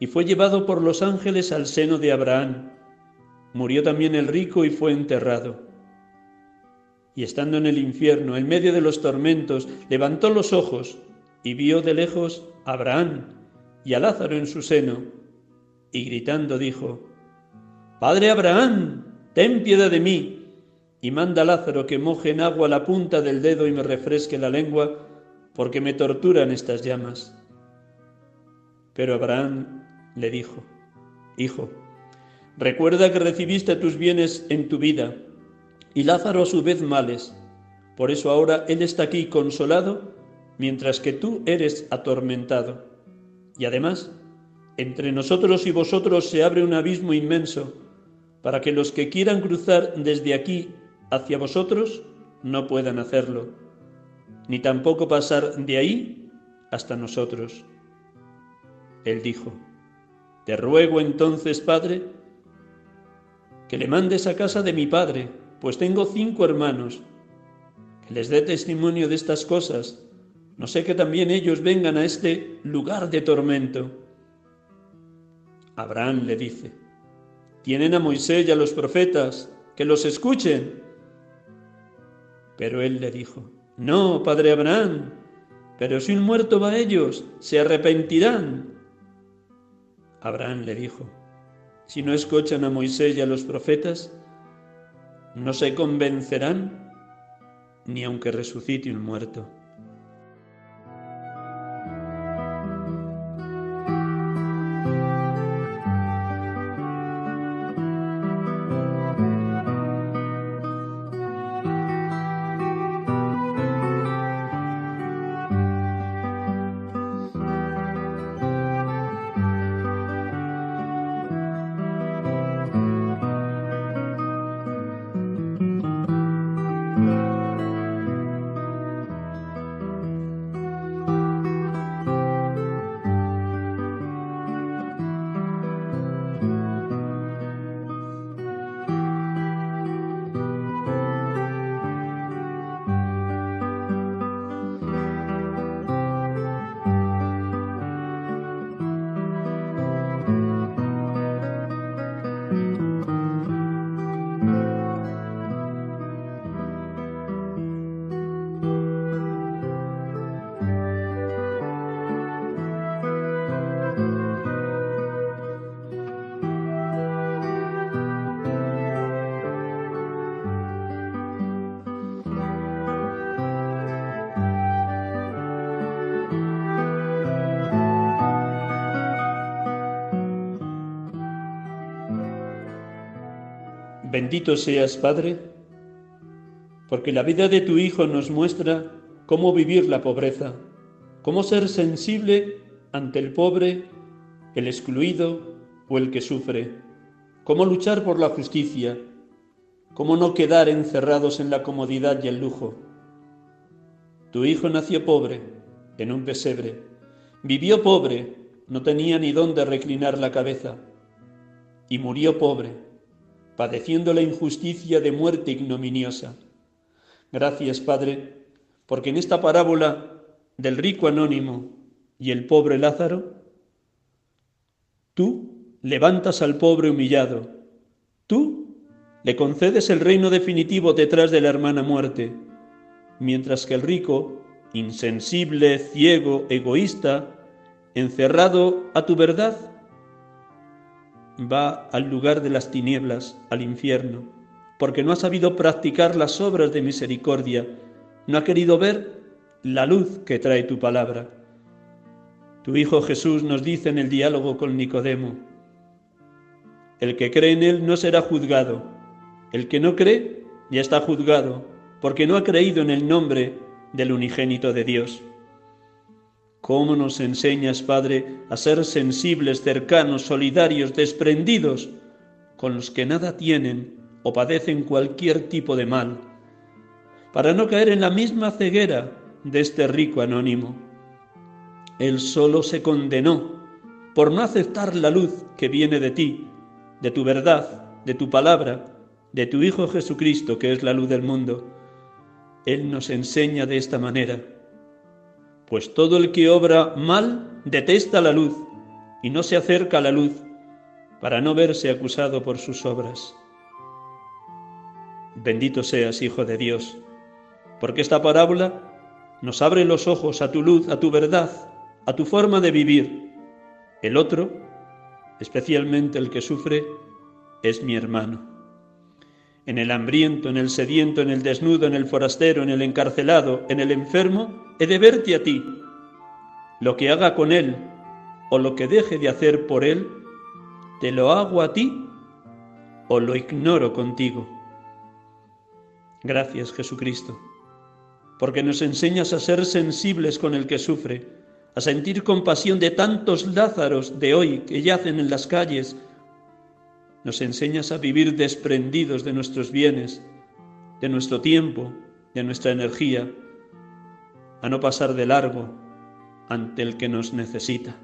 y 0.00 0.06
fue 0.06 0.24
llevado 0.24 0.64
por 0.66 0.82
los 0.82 1.02
ángeles 1.02 1.52
al 1.52 1.66
seno 1.66 1.98
de 1.98 2.10
Abraham. 2.10 2.70
Murió 3.52 3.82
también 3.82 4.14
el 4.14 4.26
rico 4.26 4.64
y 4.64 4.70
fue 4.70 4.92
enterrado. 4.92 5.60
Y 7.14 7.22
estando 7.22 7.58
en 7.58 7.66
el 7.66 7.76
infierno, 7.76 8.36
en 8.36 8.48
medio 8.48 8.72
de 8.72 8.80
los 8.80 9.02
tormentos, 9.02 9.68
levantó 9.90 10.30
los 10.30 10.54
ojos 10.54 10.98
y 11.44 11.52
vio 11.52 11.82
de 11.82 11.92
lejos 11.92 12.48
a 12.64 12.72
Abraham 12.72 13.26
y 13.84 13.92
a 13.92 14.00
Lázaro 14.00 14.36
en 14.36 14.46
su 14.46 14.62
seno, 14.62 15.02
y 15.92 16.04
gritando 16.04 16.58
dijo, 16.58 17.06
Padre 17.98 18.30
Abraham, 18.30 19.04
ten 19.34 19.62
piedad 19.62 19.90
de 19.90 20.00
mí, 20.00 20.46
y 21.02 21.10
manda 21.10 21.44
Lázaro 21.44 21.86
que 21.86 21.98
moje 21.98 22.30
en 22.30 22.40
agua 22.40 22.68
la 22.68 22.84
punta 22.84 23.20
del 23.20 23.42
dedo 23.42 23.66
y 23.66 23.72
me 23.72 23.82
refresque 23.82 24.38
la 24.38 24.50
lengua, 24.50 25.06
porque 25.54 25.80
me 25.80 25.92
torturan 25.92 26.50
estas 26.50 26.82
llamas. 26.82 27.36
Pero 28.94 29.14
Abraham 29.14 29.79
le 30.16 30.30
dijo, 30.30 30.62
Hijo, 31.36 31.70
recuerda 32.58 33.12
que 33.12 33.18
recibiste 33.18 33.76
tus 33.76 33.96
bienes 33.96 34.46
en 34.50 34.68
tu 34.68 34.78
vida, 34.78 35.16
y 35.94 36.04
Lázaro 36.04 36.42
a 36.42 36.46
su 36.46 36.62
vez 36.62 36.82
males. 36.82 37.34
Por 37.96 38.10
eso 38.10 38.30
ahora 38.30 38.64
él 38.68 38.82
está 38.82 39.04
aquí 39.04 39.26
consolado, 39.26 40.14
mientras 40.58 41.00
que 41.00 41.12
tú 41.12 41.42
eres 41.46 41.86
atormentado. 41.90 42.86
Y 43.58 43.64
además, 43.64 44.12
entre 44.76 45.12
nosotros 45.12 45.66
y 45.66 45.70
vosotros 45.70 46.28
se 46.28 46.42
abre 46.42 46.62
un 46.62 46.74
abismo 46.74 47.12
inmenso, 47.12 47.74
para 48.42 48.60
que 48.60 48.72
los 48.72 48.92
que 48.92 49.08
quieran 49.08 49.40
cruzar 49.40 49.94
desde 49.96 50.34
aquí 50.34 50.74
hacia 51.10 51.38
vosotros 51.38 52.02
no 52.42 52.66
puedan 52.66 52.98
hacerlo, 52.98 53.48
ni 54.48 54.58
tampoco 54.58 55.08
pasar 55.08 55.56
de 55.56 55.76
ahí 55.76 56.30
hasta 56.70 56.96
nosotros. 56.96 57.64
Él 59.04 59.22
dijo, 59.22 59.52
Te 60.44 60.56
ruego 60.56 61.00
entonces, 61.00 61.60
Padre, 61.60 62.02
que 63.68 63.78
le 63.78 63.86
mandes 63.86 64.26
a 64.26 64.34
casa 64.34 64.62
de 64.62 64.72
mi 64.72 64.86
Padre, 64.86 65.28
pues 65.60 65.78
tengo 65.78 66.04
cinco 66.06 66.44
hermanos, 66.44 67.02
que 68.06 68.14
les 68.14 68.28
dé 68.28 68.42
testimonio 68.42 69.08
de 69.08 69.14
estas 69.14 69.44
cosas, 69.44 70.02
no 70.56 70.66
sé 70.66 70.84
que 70.84 70.94
también 70.94 71.30
ellos 71.30 71.62
vengan 71.62 71.96
a 71.96 72.04
este 72.04 72.58
lugar 72.64 73.08
de 73.08 73.22
tormento. 73.22 73.90
Abraham 75.76 76.26
le 76.26 76.36
dice, 76.36 76.72
Tienen 77.62 77.94
a 77.94 77.98
Moisés 77.98 78.46
y 78.46 78.50
a 78.50 78.56
los 78.56 78.72
profetas, 78.72 79.50
que 79.74 79.86
los 79.86 80.04
escuchen. 80.04 80.82
Pero 82.58 82.82
él 82.82 83.00
le 83.00 83.10
dijo, 83.10 83.50
No, 83.78 84.22
padre 84.22 84.52
Abraham, 84.52 85.14
pero 85.78 85.98
si 85.98 86.12
un 86.14 86.22
muerto 86.22 86.60
va 86.60 86.72
a 86.72 86.76
ellos, 86.76 87.24
se 87.38 87.60
arrepentirán. 87.60 88.79
Abraham 90.20 90.62
le 90.62 90.74
dijo, 90.74 91.08
Si 91.86 92.02
no 92.02 92.12
escuchan 92.12 92.64
a 92.64 92.70
Moisés 92.70 93.16
y 93.16 93.20
a 93.20 93.26
los 93.26 93.44
profetas, 93.44 94.12
no 95.34 95.52
se 95.52 95.74
convencerán 95.74 96.92
ni 97.86 98.04
aunque 98.04 98.30
resucite 98.30 98.90
un 98.90 99.02
muerto. 99.02 99.48
Bendito 184.20 184.54
seas, 184.58 184.98
Padre, 184.98 185.38
porque 186.90 187.10
la 187.10 187.22
vida 187.22 187.48
de 187.48 187.62
tu 187.62 187.78
Hijo 187.78 188.06
nos 188.06 188.30
muestra 188.30 188.92
cómo 189.24 189.54
vivir 189.54 189.88
la 189.88 190.02
pobreza, 190.02 190.56
cómo 191.22 191.42
ser 191.42 191.70
sensible 191.70 192.58
ante 192.92 193.18
el 193.18 193.32
pobre, 193.32 193.86
el 194.54 194.66
excluido 194.66 195.56
o 195.88 195.96
el 195.96 196.10
que 196.10 196.20
sufre, 196.20 196.70
cómo 197.44 197.64
luchar 197.64 198.04
por 198.04 198.18
la 198.18 198.28
justicia, 198.28 198.98
cómo 199.94 200.18
no 200.18 200.34
quedar 200.34 200.68
encerrados 200.68 201.40
en 201.40 201.48
la 201.48 201.62
comodidad 201.62 202.22
y 202.22 202.28
el 202.28 202.40
lujo. 202.40 202.74
Tu 204.32 204.44
Hijo 204.44 204.68
nació 204.68 205.06
pobre, 205.06 205.40
en 205.96 206.12
un 206.12 206.26
pesebre, 206.26 206.78
vivió 207.42 207.82
pobre, 207.82 208.36
no 208.68 208.82
tenía 208.82 209.18
ni 209.18 209.32
dónde 209.32 209.64
reclinar 209.64 210.18
la 210.18 210.30
cabeza, 210.30 210.76
y 211.88 211.96
murió 211.96 212.38
pobre 212.38 212.89
padeciendo 213.60 214.14
la 214.14 214.22
injusticia 214.22 215.02
de 215.02 215.12
muerte 215.12 215.50
ignominiosa. 215.50 216.34
Gracias, 217.30 217.78
Padre, 217.78 218.46
porque 218.86 219.10
en 219.10 219.18
esta 219.18 219.42
parábola 219.42 220.24
del 220.56 220.78
rico 220.78 221.08
anónimo 221.08 221.68
y 222.18 222.30
el 222.30 222.46
pobre 222.46 222.78
Lázaro, 222.78 223.34
tú 225.12 225.76
levantas 225.82 226.40
al 226.40 226.56
pobre 226.56 226.88
humillado, 226.88 227.50
tú 228.26 228.78
le 229.24 229.36
concedes 229.36 229.90
el 229.90 230.00
reino 230.00 230.30
definitivo 230.30 230.94
detrás 230.94 231.30
de 231.30 231.42
la 231.42 231.50
hermana 231.50 231.82
muerte, 231.82 232.32
mientras 233.18 233.66
que 233.66 233.74
el 233.74 233.82
rico, 233.82 234.42
insensible, 234.72 235.80
ciego, 235.80 236.46
egoísta, 236.48 237.36
encerrado 237.94 238.86
a 238.94 239.04
tu 239.04 239.16
verdad, 239.16 239.69
va 241.40 241.88
al 241.92 242.10
lugar 242.10 242.42
de 242.42 242.50
las 242.50 242.70
tinieblas, 242.70 243.40
al 243.50 243.62
infierno, 243.62 244.22
porque 244.78 245.02
no 245.02 245.12
ha 245.12 245.16
sabido 245.16 245.56
practicar 245.56 246.16
las 246.16 246.40
obras 246.40 246.72
de 246.72 246.82
misericordia, 246.82 247.66
no 248.26 248.38
ha 248.38 248.44
querido 248.44 248.78
ver 248.78 249.20
la 249.62 249.86
luz 249.86 250.20
que 250.24 250.38
trae 250.38 250.62
tu 250.62 250.78
palabra. 250.78 251.28
Tu 252.62 252.76
Hijo 252.76 253.00
Jesús 253.02 253.42
nos 253.42 253.62
dice 253.62 253.88
en 253.88 253.98
el 253.98 254.08
diálogo 254.08 254.56
con 254.56 254.76
Nicodemo, 254.76 255.34
el 257.00 257.16
que 257.16 257.30
cree 257.30 257.52
en 257.52 257.62
Él 257.62 257.86
no 257.86 257.96
será 257.96 258.20
juzgado, 258.20 258.82
el 259.52 259.68
que 259.68 259.80
no 259.80 259.96
cree 259.96 260.44
ya 260.70 260.80
está 260.80 261.00
juzgado, 261.00 261.64
porque 262.00 262.26
no 262.26 262.36
ha 262.36 262.44
creído 262.44 262.82
en 262.82 262.90
el 262.90 263.08
nombre 263.08 263.54
del 263.92 264.12
unigénito 264.12 264.72
de 264.72 264.84
Dios. 264.84 265.22
¿Cómo 266.60 266.94
nos 266.94 267.20
enseñas, 267.20 267.82
Padre, 267.82 268.38
a 268.50 268.56
ser 268.56 268.84
sensibles, 268.84 269.62
cercanos, 269.62 270.22
solidarios, 270.22 270.94
desprendidos 270.94 271.88
con 272.56 272.74
los 272.74 272.90
que 272.90 273.06
nada 273.06 273.36
tienen 273.36 273.96
o 274.22 274.32
padecen 274.34 274.84
cualquier 274.84 275.48
tipo 275.48 275.74
de 275.74 275.86
mal, 275.86 276.20
para 277.32 277.54
no 277.54 277.66
caer 277.66 277.88
en 277.88 278.02
la 278.02 278.10
misma 278.10 278.50
ceguera 278.50 279.10
de 279.44 279.60
este 279.60 279.86
rico 279.86 280.20
anónimo? 280.20 280.76
Él 281.98 282.20
solo 282.20 282.62
se 282.62 282.82
condenó 282.82 283.58
por 284.14 284.30
no 284.30 284.42
aceptar 284.42 284.94
la 284.94 285.08
luz 285.08 285.46
que 285.56 285.68
viene 285.68 285.98
de 285.98 286.10
ti, 286.10 286.46
de 287.00 287.10
tu 287.10 287.24
verdad, 287.24 287.90
de 288.04 288.12
tu 288.12 288.28
palabra, 288.28 288.84
de 289.32 289.46
tu 289.46 289.62
Hijo 289.62 289.88
Jesucristo, 289.88 290.58
que 290.58 290.72
es 290.72 290.82
la 290.82 290.92
luz 290.92 291.08
del 291.08 291.22
mundo. 291.22 291.66
Él 292.66 292.90
nos 292.90 293.08
enseña 293.08 293.64
de 293.64 293.78
esta 293.78 293.98
manera 293.98 294.59
pues 295.70 295.94
todo 295.94 296.16
el 296.16 296.32
que 296.32 296.50
obra 296.50 296.94
mal 296.96 297.62
detesta 297.64 298.20
la 298.20 298.32
luz 298.32 298.54
y 299.22 299.30
no 299.30 299.44
se 299.44 299.56
acerca 299.56 299.98
a 299.98 300.00
la 300.00 300.10
luz 300.10 300.32
para 301.20 301.40
no 301.40 301.54
verse 301.54 301.90
acusado 301.90 302.42
por 302.42 302.58
sus 302.58 302.84
obras. 302.84 303.34
Bendito 305.36 305.84
seas, 305.84 306.22
Hijo 306.22 306.44
de 306.44 306.58
Dios, 306.58 306.98
porque 307.78 308.00
esta 308.00 308.20
parábola 308.20 308.82
nos 309.42 309.62
abre 309.62 309.84
los 309.84 310.08
ojos 310.08 310.42
a 310.42 310.50
tu 310.50 310.60
luz, 310.60 310.88
a 310.88 310.98
tu 310.98 311.10
verdad, 311.10 311.50
a 312.04 312.14
tu 312.14 312.26
forma 312.26 312.60
de 312.60 312.72
vivir. 312.72 313.30
El 314.02 314.16
otro, 314.16 314.50
especialmente 315.38 316.18
el 316.18 316.30
que 316.30 316.40
sufre, 316.40 316.84
es 317.62 317.82
mi 317.82 317.94
hermano. 317.94 318.59
En 319.66 319.78
el 319.78 319.90
hambriento, 319.90 320.48
en 320.48 320.56
el 320.56 320.70
sediento, 320.70 321.20
en 321.20 321.30
el 321.30 321.42
desnudo, 321.42 321.86
en 321.86 321.94
el 321.94 322.06
forastero, 322.06 322.62
en 322.62 322.70
el 322.70 322.82
encarcelado, 322.82 323.64
en 323.68 323.80
el 323.80 323.90
enfermo, 323.90 324.74
he 324.78 324.86
de 324.86 324.98
verte 324.98 325.34
a 325.34 325.42
ti. 325.42 325.62
Lo 326.80 326.96
que 326.96 327.10
haga 327.10 327.34
con 327.34 327.52
él 327.52 327.76
o 328.50 328.58
lo 328.58 328.74
que 328.74 328.88
deje 328.88 329.18
de 329.18 329.28
hacer 329.28 329.66
por 329.66 329.84
él, 329.84 330.08
te 331.00 331.12
lo 331.12 331.32
hago 331.32 331.62
a 331.62 331.72
ti 331.72 332.06
o 333.08 333.20
lo 333.20 333.36
ignoro 333.36 333.92
contigo. 333.92 334.48
Gracias 336.22 336.72
Jesucristo, 336.72 337.38
porque 338.38 338.62
nos 338.62 338.82
enseñas 338.82 339.32
a 339.32 339.40
ser 339.40 339.64
sensibles 339.64 340.38
con 340.38 340.54
el 340.54 340.66
que 340.66 340.78
sufre, 340.78 341.26
a 341.74 341.80
sentir 341.80 342.22
compasión 342.22 342.78
de 342.78 342.90
tantos 342.90 343.46
Lázaros 343.46 344.18
de 344.18 344.34
hoy 344.34 344.58
que 344.60 344.82
yacen 344.82 345.18
en 345.18 345.30
las 345.30 345.46
calles, 345.46 345.96
nos 347.24 347.40
enseñas 347.40 347.92
a 347.92 347.98
vivir 347.98 348.36
desprendidos 348.36 349.24
de 349.24 349.32
nuestros 349.32 349.70
bienes, 349.70 350.22
de 351.00 351.08
nuestro 351.08 351.40
tiempo, 351.40 351.92
de 352.34 352.44
nuestra 352.44 352.72
energía, 352.72 353.30
a 354.62 354.68
no 354.68 354.80
pasar 354.80 355.14
de 355.14 355.26
largo 355.26 355.68
ante 356.48 356.82
el 356.82 356.96
que 356.96 357.08
nos 357.08 357.32
necesita. 357.32 357.96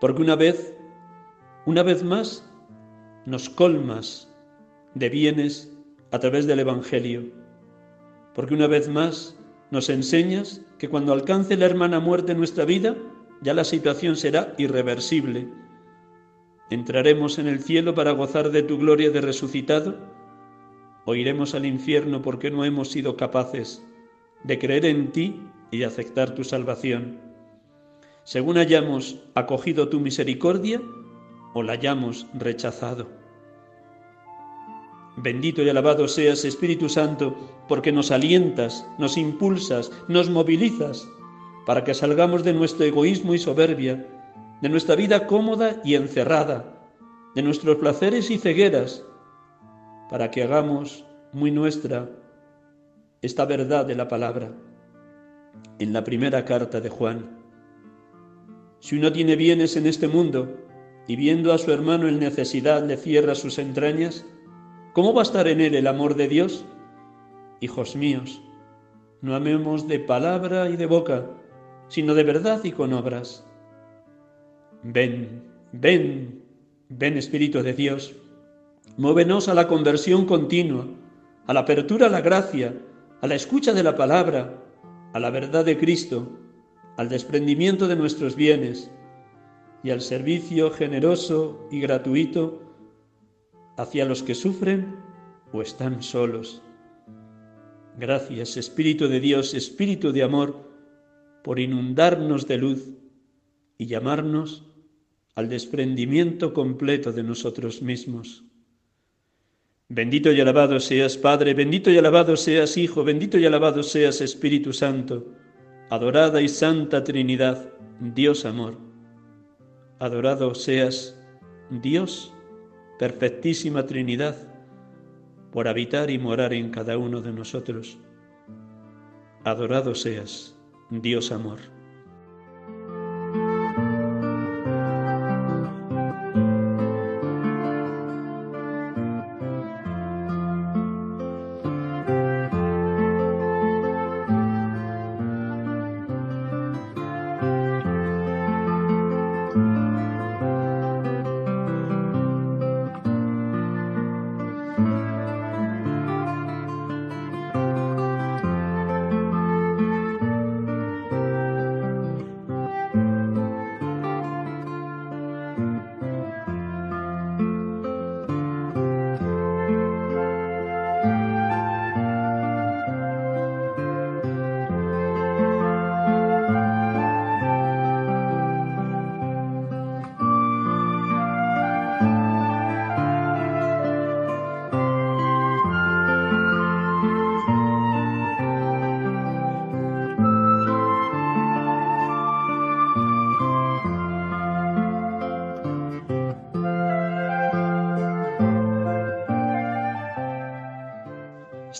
Porque 0.00 0.22
una 0.22 0.36
vez, 0.36 0.76
una 1.64 1.82
vez 1.82 2.02
más, 2.02 2.48
nos 3.24 3.48
colmas 3.48 4.28
de 4.94 5.08
bienes 5.08 5.72
a 6.10 6.18
través 6.18 6.46
del 6.46 6.60
Evangelio. 6.60 7.24
Porque 8.34 8.54
una 8.54 8.66
vez 8.66 8.88
más 8.88 9.38
nos 9.70 9.88
enseñas 9.88 10.60
que 10.78 10.88
cuando 10.88 11.12
alcance 11.12 11.56
la 11.56 11.66
hermana 11.66 12.00
muerte 12.00 12.32
en 12.32 12.38
nuestra 12.38 12.64
vida, 12.64 12.96
ya 13.42 13.54
la 13.54 13.64
situación 13.64 14.16
será 14.16 14.54
irreversible 14.58 15.48
¿Entraremos 16.68 17.38
en 17.38 17.46
el 17.46 17.60
cielo 17.60 17.94
para 17.94 18.10
gozar 18.10 18.50
de 18.50 18.62
tu 18.62 18.76
gloria 18.78 19.10
de 19.10 19.20
resucitado? 19.20 19.96
¿O 21.04 21.14
iremos 21.14 21.54
al 21.54 21.64
infierno 21.64 22.22
porque 22.22 22.50
no 22.50 22.64
hemos 22.64 22.90
sido 22.90 23.16
capaces 23.16 23.86
de 24.42 24.58
creer 24.58 24.84
en 24.84 25.12
ti 25.12 25.40
y 25.70 25.84
aceptar 25.84 26.34
tu 26.34 26.42
salvación? 26.42 27.20
Según 28.24 28.58
hayamos 28.58 29.20
acogido 29.36 29.88
tu 29.88 30.00
misericordia 30.00 30.82
o 31.54 31.62
la 31.62 31.74
hayamos 31.74 32.26
rechazado. 32.34 33.06
Bendito 35.16 35.62
y 35.62 35.68
alabado 35.68 36.08
seas, 36.08 36.44
Espíritu 36.44 36.88
Santo, 36.88 37.36
porque 37.68 37.92
nos 37.92 38.10
alientas, 38.10 38.84
nos 38.98 39.16
impulsas, 39.16 39.92
nos 40.08 40.28
movilizas, 40.28 41.08
para 41.64 41.84
que 41.84 41.94
salgamos 41.94 42.42
de 42.42 42.52
nuestro 42.52 42.84
egoísmo 42.84 43.34
y 43.34 43.38
soberbia 43.38 44.15
de 44.62 44.68
nuestra 44.68 44.96
vida 44.96 45.26
cómoda 45.26 45.80
y 45.84 45.94
encerrada, 45.94 46.64
de 47.34 47.42
nuestros 47.42 47.76
placeres 47.76 48.30
y 48.30 48.38
cegueras, 48.38 49.04
para 50.10 50.30
que 50.30 50.42
hagamos 50.42 51.04
muy 51.32 51.50
nuestra 51.50 52.08
esta 53.22 53.44
verdad 53.44 53.84
de 53.84 53.94
la 53.94 54.08
palabra. 54.08 54.52
En 55.78 55.92
la 55.92 56.04
primera 56.04 56.44
carta 56.44 56.80
de 56.80 56.88
Juan, 56.88 57.36
si 58.80 58.98
uno 58.98 59.12
tiene 59.12 59.36
bienes 59.36 59.76
en 59.76 59.86
este 59.86 60.08
mundo 60.08 60.54
y 61.06 61.16
viendo 61.16 61.52
a 61.52 61.58
su 61.58 61.72
hermano 61.72 62.08
en 62.08 62.18
necesidad 62.18 62.86
le 62.86 62.96
cierra 62.96 63.34
sus 63.34 63.58
entrañas, 63.58 64.24
¿cómo 64.92 65.14
va 65.14 65.22
a 65.22 65.24
estar 65.24 65.48
en 65.48 65.60
él 65.60 65.74
el 65.74 65.86
amor 65.86 66.14
de 66.14 66.28
Dios? 66.28 66.64
Hijos 67.60 67.96
míos, 67.96 68.42
no 69.22 69.34
amemos 69.34 69.88
de 69.88 69.98
palabra 69.98 70.68
y 70.68 70.76
de 70.76 70.86
boca, 70.86 71.26
sino 71.88 72.14
de 72.14 72.24
verdad 72.24 72.62
y 72.64 72.72
con 72.72 72.92
obras. 72.92 73.45
Ven, 74.82 75.42
ven, 75.72 76.42
ven 76.88 77.16
Espíritu 77.16 77.62
de 77.62 77.72
Dios, 77.72 78.14
muévenos 78.96 79.48
a 79.48 79.54
la 79.54 79.66
conversión 79.66 80.26
continua, 80.26 80.86
a 81.46 81.54
la 81.54 81.60
apertura 81.60 82.06
a 82.06 82.10
la 82.10 82.20
gracia, 82.20 82.74
a 83.20 83.26
la 83.26 83.34
escucha 83.34 83.72
de 83.72 83.82
la 83.82 83.96
palabra, 83.96 84.62
a 85.12 85.20
la 85.20 85.30
verdad 85.30 85.64
de 85.64 85.78
Cristo, 85.78 86.38
al 86.96 87.08
desprendimiento 87.08 87.88
de 87.88 87.96
nuestros 87.96 88.36
bienes 88.36 88.90
y 89.82 89.90
al 89.90 90.00
servicio 90.00 90.70
generoso 90.70 91.66
y 91.70 91.80
gratuito 91.80 92.62
hacia 93.76 94.04
los 94.04 94.22
que 94.22 94.34
sufren 94.34 94.96
o 95.52 95.62
están 95.62 96.02
solos. 96.02 96.62
Gracias, 97.98 98.56
Espíritu 98.56 99.08
de 99.08 99.20
Dios, 99.20 99.54
Espíritu 99.54 100.12
de 100.12 100.22
amor, 100.22 100.70
por 101.42 101.58
inundarnos 101.60 102.46
de 102.46 102.58
luz 102.58 102.92
y 103.78 103.86
llamarnos 103.86 104.64
al 105.34 105.48
desprendimiento 105.48 106.54
completo 106.54 107.12
de 107.12 107.22
nosotros 107.22 107.82
mismos. 107.82 108.44
Bendito 109.88 110.32
y 110.32 110.40
alabado 110.40 110.80
seas 110.80 111.16
Padre, 111.16 111.54
bendito 111.54 111.90
y 111.90 111.98
alabado 111.98 112.36
seas 112.36 112.76
Hijo, 112.76 113.04
bendito 113.04 113.38
y 113.38 113.46
alabado 113.46 113.82
seas 113.82 114.20
Espíritu 114.20 114.72
Santo, 114.72 115.32
adorada 115.90 116.42
y 116.42 116.48
santa 116.48 117.04
Trinidad, 117.04 117.72
Dios 118.00 118.44
amor. 118.44 118.78
Adorado 120.00 120.54
seas 120.54 121.16
Dios, 121.70 122.32
perfectísima 122.98 123.86
Trinidad, 123.86 124.36
por 125.52 125.68
habitar 125.68 126.10
y 126.10 126.18
morar 126.18 126.52
en 126.52 126.70
cada 126.70 126.98
uno 126.98 127.20
de 127.20 127.32
nosotros. 127.32 127.98
Adorado 129.44 129.94
seas, 129.94 130.56
Dios 130.90 131.30
amor. 131.30 131.75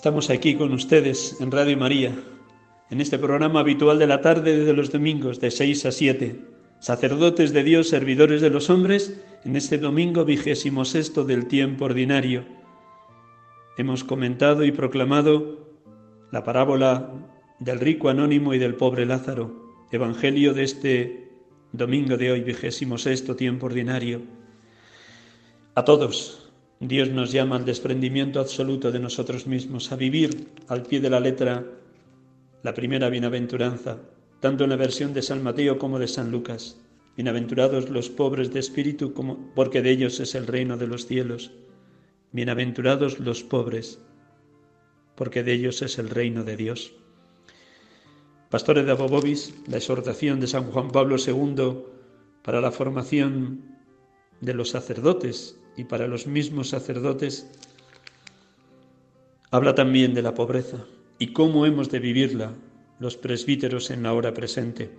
Estamos 0.07 0.31
aquí 0.31 0.55
con 0.55 0.73
ustedes 0.73 1.40
en 1.40 1.51
Radio 1.51 1.77
María, 1.77 2.14
en 2.90 3.01
este 3.01 3.19
programa 3.19 3.59
habitual 3.59 3.99
de 3.99 4.07
la 4.07 4.21
tarde 4.21 4.64
de 4.64 4.73
los 4.73 4.92
domingos 4.92 5.40
de 5.40 5.51
6 5.51 5.87
a 5.87 5.90
7. 5.90 6.45
Sacerdotes 6.79 7.53
de 7.53 7.64
Dios, 7.64 7.88
servidores 7.88 8.40
de 8.40 8.51
los 8.51 8.71
hombres, 8.71 9.21
en 9.45 9.57
este 9.57 9.79
domingo 9.79 10.25
vigésimo 10.25 10.85
sexto 10.85 11.25
del 11.25 11.49
tiempo 11.49 11.87
ordinario. 11.87 12.45
Hemos 13.79 14.05
comentado 14.05 14.64
y 14.64 14.71
proclamado 14.71 15.75
la 16.31 16.45
parábola 16.45 17.11
del 17.59 17.81
rico 17.81 18.09
anónimo 18.09 18.55
y 18.55 18.61
del 18.61 18.77
pobre 18.77 19.07
Lázaro, 19.07 19.88
evangelio 19.90 20.55
de 20.55 20.62
este 20.62 21.33
domingo 21.73 22.16
de 22.16 22.31
hoy, 22.31 22.42
vigésimo 22.42 22.97
sexto 22.97 23.35
tiempo 23.35 23.66
ordinario. 23.66 24.23
A 25.75 25.85
todos, 25.85 26.46
Dios 26.81 27.09
nos 27.09 27.33
llama 27.33 27.57
al 27.57 27.65
desprendimiento 27.65 28.39
absoluto 28.39 28.93
de 28.93 28.99
nosotros 28.99 29.47
mismos, 29.47 29.93
a 29.93 29.97
vivir 29.97 30.49
al 30.69 30.83
pie 30.83 31.01
de 31.01 31.09
la 31.09 31.21
letra 31.21 31.65
la 32.62 32.75
primera 32.75 33.09
bienaventuranza, 33.09 34.03
tanto 34.41 34.65
en 34.65 34.71
la 34.71 34.77
versión 34.77 35.15
de 35.15 35.23
San 35.23 35.43
Mateo 35.43 35.79
como 35.79 35.99
de 35.99 36.07
San 36.07 36.31
Lucas. 36.31 36.79
Bienaventurados 37.17 37.89
los 37.89 38.11
pobres 38.11 38.53
de 38.53 38.61
espíritu, 38.61 39.15
como, 39.15 39.55
porque 39.55 39.81
de 39.81 39.91
ellos 39.91 40.21
es 40.21 40.35
el 40.35 40.47
reino 40.47 40.77
de 40.77 40.87
los 40.87 41.07
cielos. 41.07 41.51
Bienaventurados 42.33 43.21
los 43.21 43.43
pobres, 43.43 43.99
porque 45.15 45.43
de 45.43 45.55
ellos 45.55 45.81
es 45.81 45.99
el 45.99 46.11
reino 46.11 46.45
de 46.45 46.59
Dios. 46.59 46.93
Pastores 48.51 48.85
de 48.85 48.93
Abobobis, 48.93 49.55
la 49.67 49.79
exhortación 49.79 50.41
de 50.41 50.47
San 50.47 50.71
Juan 50.71 50.91
Pablo 50.91 51.17
II 51.17 51.79
para 52.43 52.61
la 52.61 52.71
formación 52.71 53.65
de 54.43 54.53
los 54.53 54.69
sacerdotes 54.69 55.59
y 55.77 55.85
para 55.85 56.07
los 56.07 56.27
mismos 56.27 56.71
sacerdotes 56.71 57.47
Habla 59.51 59.75
también 59.75 60.12
de 60.12 60.23
la 60.23 60.35
pobreza 60.35 60.85
y 61.19 61.33
cómo 61.33 61.67
hemos 61.67 61.89
de 61.91 62.01
vivirla 62.01 62.53
los 62.99 63.17
presbíteros 63.17 63.91
en 63.91 64.03
la 64.03 64.12
hora 64.12 64.35
presente. 64.35 64.91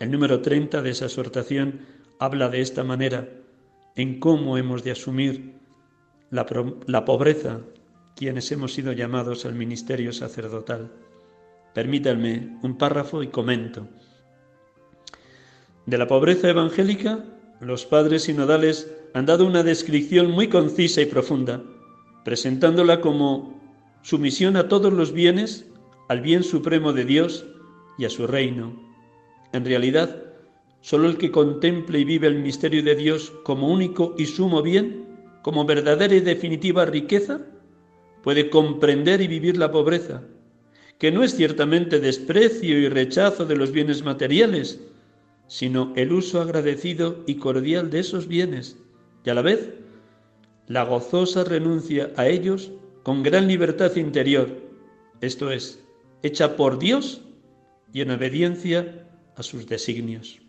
El 0.00 0.10
número 0.10 0.42
30 0.42 0.82
de 0.82 0.90
esa 0.90 1.04
exhortación 1.04 1.80
habla 2.18 2.48
de 2.48 2.60
esta 2.60 2.82
manera 2.82 3.28
en 3.94 4.18
cómo 4.18 4.58
hemos 4.58 4.82
de 4.82 4.90
asumir 4.90 5.54
la, 6.30 6.44
pobreza 7.04 7.60
quienes 8.16 8.50
hemos 8.50 8.74
sido 8.74 8.92
llamados 8.92 9.46
al 9.46 9.54
ministerio 9.54 10.12
sacerdotal. 10.12 10.90
Permítanme 11.72 12.58
un 12.62 12.76
párrafo 12.76 13.22
y 13.22 13.28
comento. 13.28 13.86
De 15.86 15.96
la 15.96 16.08
pobreza 16.08 16.50
evangélica, 16.50 17.24
los 17.60 17.86
padres 17.86 18.24
sinodales 18.24 18.92
han 19.14 19.26
dado 19.26 19.46
una 19.46 19.62
descripción 19.62 20.30
muy 20.30 20.48
concisa 20.48 21.00
y 21.02 21.06
profunda, 21.06 21.62
presentándola 22.24 23.00
como 23.00 23.60
sumisión 24.02 24.56
a 24.56 24.68
todos 24.68 24.92
los 24.92 25.12
bienes, 25.12 25.66
al 26.08 26.20
bien 26.20 26.42
supremo 26.42 26.92
de 26.92 27.04
Dios 27.04 27.46
y 27.98 28.04
a 28.04 28.10
su 28.10 28.26
reino. 28.26 28.80
En 29.52 29.64
realidad, 29.64 30.22
solo 30.80 31.08
el 31.08 31.18
que 31.18 31.30
contemple 31.30 32.00
y 32.00 32.04
vive 32.04 32.26
el 32.26 32.40
misterio 32.40 32.82
de 32.82 32.94
Dios 32.94 33.32
como 33.44 33.68
único 33.68 34.14
y 34.18 34.26
sumo 34.26 34.62
bien, 34.62 35.06
como 35.42 35.64
verdadera 35.64 36.14
y 36.14 36.20
definitiva 36.20 36.84
riqueza, 36.86 37.40
puede 38.22 38.48
comprender 38.50 39.20
y 39.20 39.26
vivir 39.26 39.56
la 39.56 39.70
pobreza, 39.70 40.22
que 40.98 41.10
no 41.10 41.22
es 41.22 41.34
ciertamente 41.34 42.00
desprecio 42.00 42.78
y 42.78 42.88
rechazo 42.88 43.44
de 43.44 43.56
los 43.56 43.72
bienes 43.72 44.02
materiales, 44.04 44.80
sino 45.48 45.92
el 45.96 46.12
uso 46.12 46.40
agradecido 46.40 47.24
y 47.26 47.34
cordial 47.34 47.90
de 47.90 48.00
esos 48.00 48.28
bienes, 48.28 48.78
y 49.24 49.30
a 49.30 49.34
la 49.34 49.42
vez 49.42 49.70
la 50.66 50.84
gozosa 50.84 51.44
renuncia 51.44 52.12
a 52.16 52.26
ellos 52.26 52.72
con 53.02 53.22
gran 53.22 53.48
libertad 53.48 53.94
interior, 53.96 54.48
esto 55.20 55.50
es, 55.50 55.84
hecha 56.22 56.56
por 56.56 56.78
Dios 56.78 57.22
y 57.92 58.00
en 58.00 58.10
obediencia 58.10 59.08
a 59.36 59.42
sus 59.42 59.66
designios. 59.66 60.40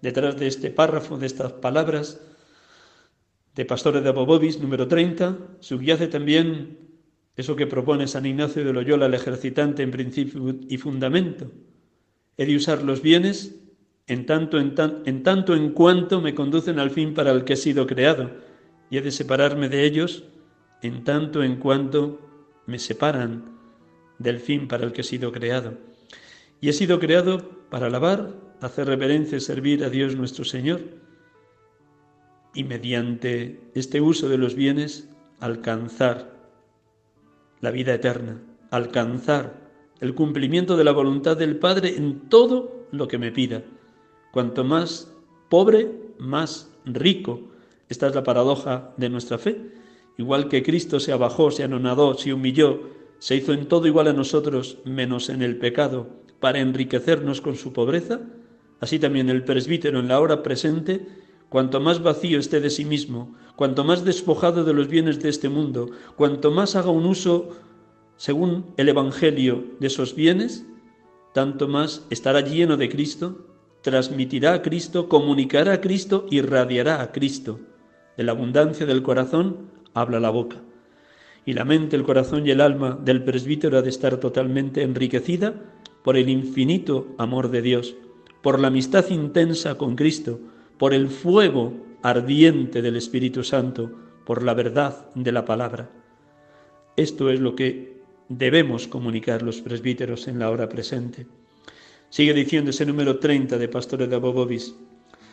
Detrás 0.00 0.36
de 0.36 0.46
este 0.46 0.70
párrafo, 0.70 1.18
de 1.18 1.26
estas 1.26 1.52
palabras 1.52 2.20
de 3.54 3.64
Pastores 3.64 4.02
de 4.02 4.08
Abobobis, 4.08 4.60
número 4.60 4.88
30, 4.88 5.38
subyace 5.60 6.08
también 6.08 6.78
eso 7.36 7.56
que 7.56 7.66
propone 7.66 8.06
San 8.06 8.26
Ignacio 8.26 8.64
de 8.64 8.72
Loyola, 8.72 9.06
el 9.06 9.14
ejercitante 9.14 9.82
en 9.82 9.90
principio 9.90 10.56
y 10.68 10.76
fundamento. 10.76 11.50
He 12.36 12.46
de 12.46 12.56
usar 12.56 12.82
los 12.82 13.02
bienes 13.02 13.56
en 14.06 14.26
tanto 14.26 14.58
en, 14.58 14.74
en 15.06 15.22
tanto 15.22 15.54
en 15.54 15.70
cuanto 15.70 16.20
me 16.20 16.34
conducen 16.34 16.78
al 16.78 16.90
fin 16.90 17.14
para 17.14 17.30
el 17.30 17.44
que 17.44 17.54
he 17.54 17.56
sido 17.56 17.86
creado, 17.86 18.30
y 18.90 18.98
he 18.98 19.02
de 19.02 19.10
separarme 19.10 19.68
de 19.68 19.84
ellos 19.84 20.24
en 20.82 21.04
tanto 21.04 21.42
en 21.42 21.56
cuanto 21.56 22.20
me 22.66 22.78
separan 22.78 23.54
del 24.18 24.38
fin 24.38 24.68
para 24.68 24.84
el 24.84 24.92
que 24.92 25.00
he 25.00 25.04
sido 25.04 25.32
creado. 25.32 25.78
Y 26.60 26.68
he 26.68 26.72
sido 26.72 27.00
creado 27.00 27.38
para 27.70 27.86
alabar, 27.86 28.34
hacer 28.60 28.86
reverencia 28.86 29.38
y 29.38 29.40
servir 29.40 29.84
a 29.84 29.90
Dios 29.90 30.16
nuestro 30.16 30.44
Señor. 30.44 30.80
Y 32.54 32.64
mediante 32.64 33.60
este 33.74 34.00
uso 34.00 34.28
de 34.28 34.38
los 34.38 34.54
bienes, 34.54 35.10
alcanzar 35.40 36.32
la 37.60 37.70
vida 37.70 37.94
eterna, 37.94 38.40
alcanzar 38.70 39.64
el 40.00 40.14
cumplimiento 40.14 40.76
de 40.76 40.84
la 40.84 40.92
voluntad 40.92 41.36
del 41.36 41.58
Padre 41.58 41.96
en 41.96 42.28
todo 42.28 42.86
lo 42.92 43.08
que 43.08 43.18
me 43.18 43.32
pida. 43.32 43.62
Cuanto 44.34 44.64
más 44.64 45.14
pobre, 45.48 45.92
más 46.18 46.68
rico. 46.84 47.52
Esta 47.88 48.08
es 48.08 48.16
la 48.16 48.24
paradoja 48.24 48.92
de 48.96 49.08
nuestra 49.08 49.38
fe. 49.38 49.70
Igual 50.18 50.48
que 50.48 50.64
Cristo 50.64 50.98
se 50.98 51.12
abajó, 51.12 51.52
se 51.52 51.62
anonadó, 51.62 52.14
se 52.14 52.34
humilló, 52.34 52.80
se 53.20 53.36
hizo 53.36 53.52
en 53.52 53.68
todo 53.68 53.86
igual 53.86 54.08
a 54.08 54.12
nosotros, 54.12 54.78
menos 54.84 55.28
en 55.28 55.40
el 55.40 55.56
pecado, 55.58 56.08
para 56.40 56.58
enriquecernos 56.58 57.40
con 57.40 57.54
su 57.54 57.72
pobreza, 57.72 58.22
así 58.80 58.98
también 58.98 59.30
el 59.30 59.44
presbítero 59.44 60.00
en 60.00 60.08
la 60.08 60.18
hora 60.18 60.42
presente, 60.42 61.06
cuanto 61.48 61.78
más 61.78 62.02
vacío 62.02 62.40
esté 62.40 62.60
de 62.60 62.70
sí 62.70 62.84
mismo, 62.84 63.36
cuanto 63.54 63.84
más 63.84 64.04
despojado 64.04 64.64
de 64.64 64.74
los 64.74 64.88
bienes 64.88 65.22
de 65.22 65.28
este 65.28 65.48
mundo, 65.48 65.90
cuanto 66.16 66.50
más 66.50 66.74
haga 66.74 66.90
un 66.90 67.06
uso 67.06 67.50
según 68.16 68.66
el 68.78 68.88
Evangelio 68.88 69.64
de 69.78 69.86
esos 69.86 70.16
bienes, 70.16 70.66
tanto 71.34 71.68
más 71.68 72.04
estará 72.10 72.40
lleno 72.40 72.76
de 72.76 72.88
Cristo, 72.88 73.53
transmitirá 73.84 74.54
a 74.54 74.62
Cristo, 74.62 75.10
comunicará 75.10 75.74
a 75.74 75.80
Cristo, 75.82 76.24
irradiará 76.30 77.02
a 77.02 77.12
Cristo. 77.12 77.60
De 78.16 78.24
la 78.24 78.32
abundancia 78.32 78.86
del 78.86 79.02
corazón 79.02 79.68
habla 79.92 80.20
la 80.20 80.30
boca. 80.30 80.56
Y 81.44 81.52
la 81.52 81.66
mente, 81.66 81.94
el 81.94 82.02
corazón 82.02 82.46
y 82.46 82.50
el 82.50 82.62
alma 82.62 82.98
del 82.98 83.22
presbítero 83.22 83.76
ha 83.76 83.82
de 83.82 83.90
estar 83.90 84.16
totalmente 84.16 84.80
enriquecida 84.80 85.52
por 86.02 86.16
el 86.16 86.30
infinito 86.30 87.14
amor 87.18 87.50
de 87.50 87.60
Dios, 87.60 87.94
por 88.42 88.58
la 88.58 88.68
amistad 88.68 89.10
intensa 89.10 89.76
con 89.76 89.96
Cristo, 89.96 90.40
por 90.78 90.94
el 90.94 91.08
fuego 91.08 91.74
ardiente 92.02 92.80
del 92.80 92.96
Espíritu 92.96 93.44
Santo, 93.44 93.92
por 94.24 94.42
la 94.42 94.54
verdad 94.54 95.10
de 95.14 95.30
la 95.30 95.44
palabra. 95.44 95.90
Esto 96.96 97.28
es 97.28 97.38
lo 97.38 97.54
que 97.54 98.00
debemos 98.30 98.88
comunicar 98.88 99.42
los 99.42 99.60
presbíteros 99.60 100.26
en 100.26 100.38
la 100.38 100.48
hora 100.48 100.70
presente. 100.70 101.26
Sigue 102.14 102.32
diciendo 102.32 102.70
ese 102.70 102.86
número 102.86 103.18
30 103.18 103.58
de 103.58 103.66
Pastores 103.66 104.08
de 104.08 104.14
Abobobis. 104.14 104.76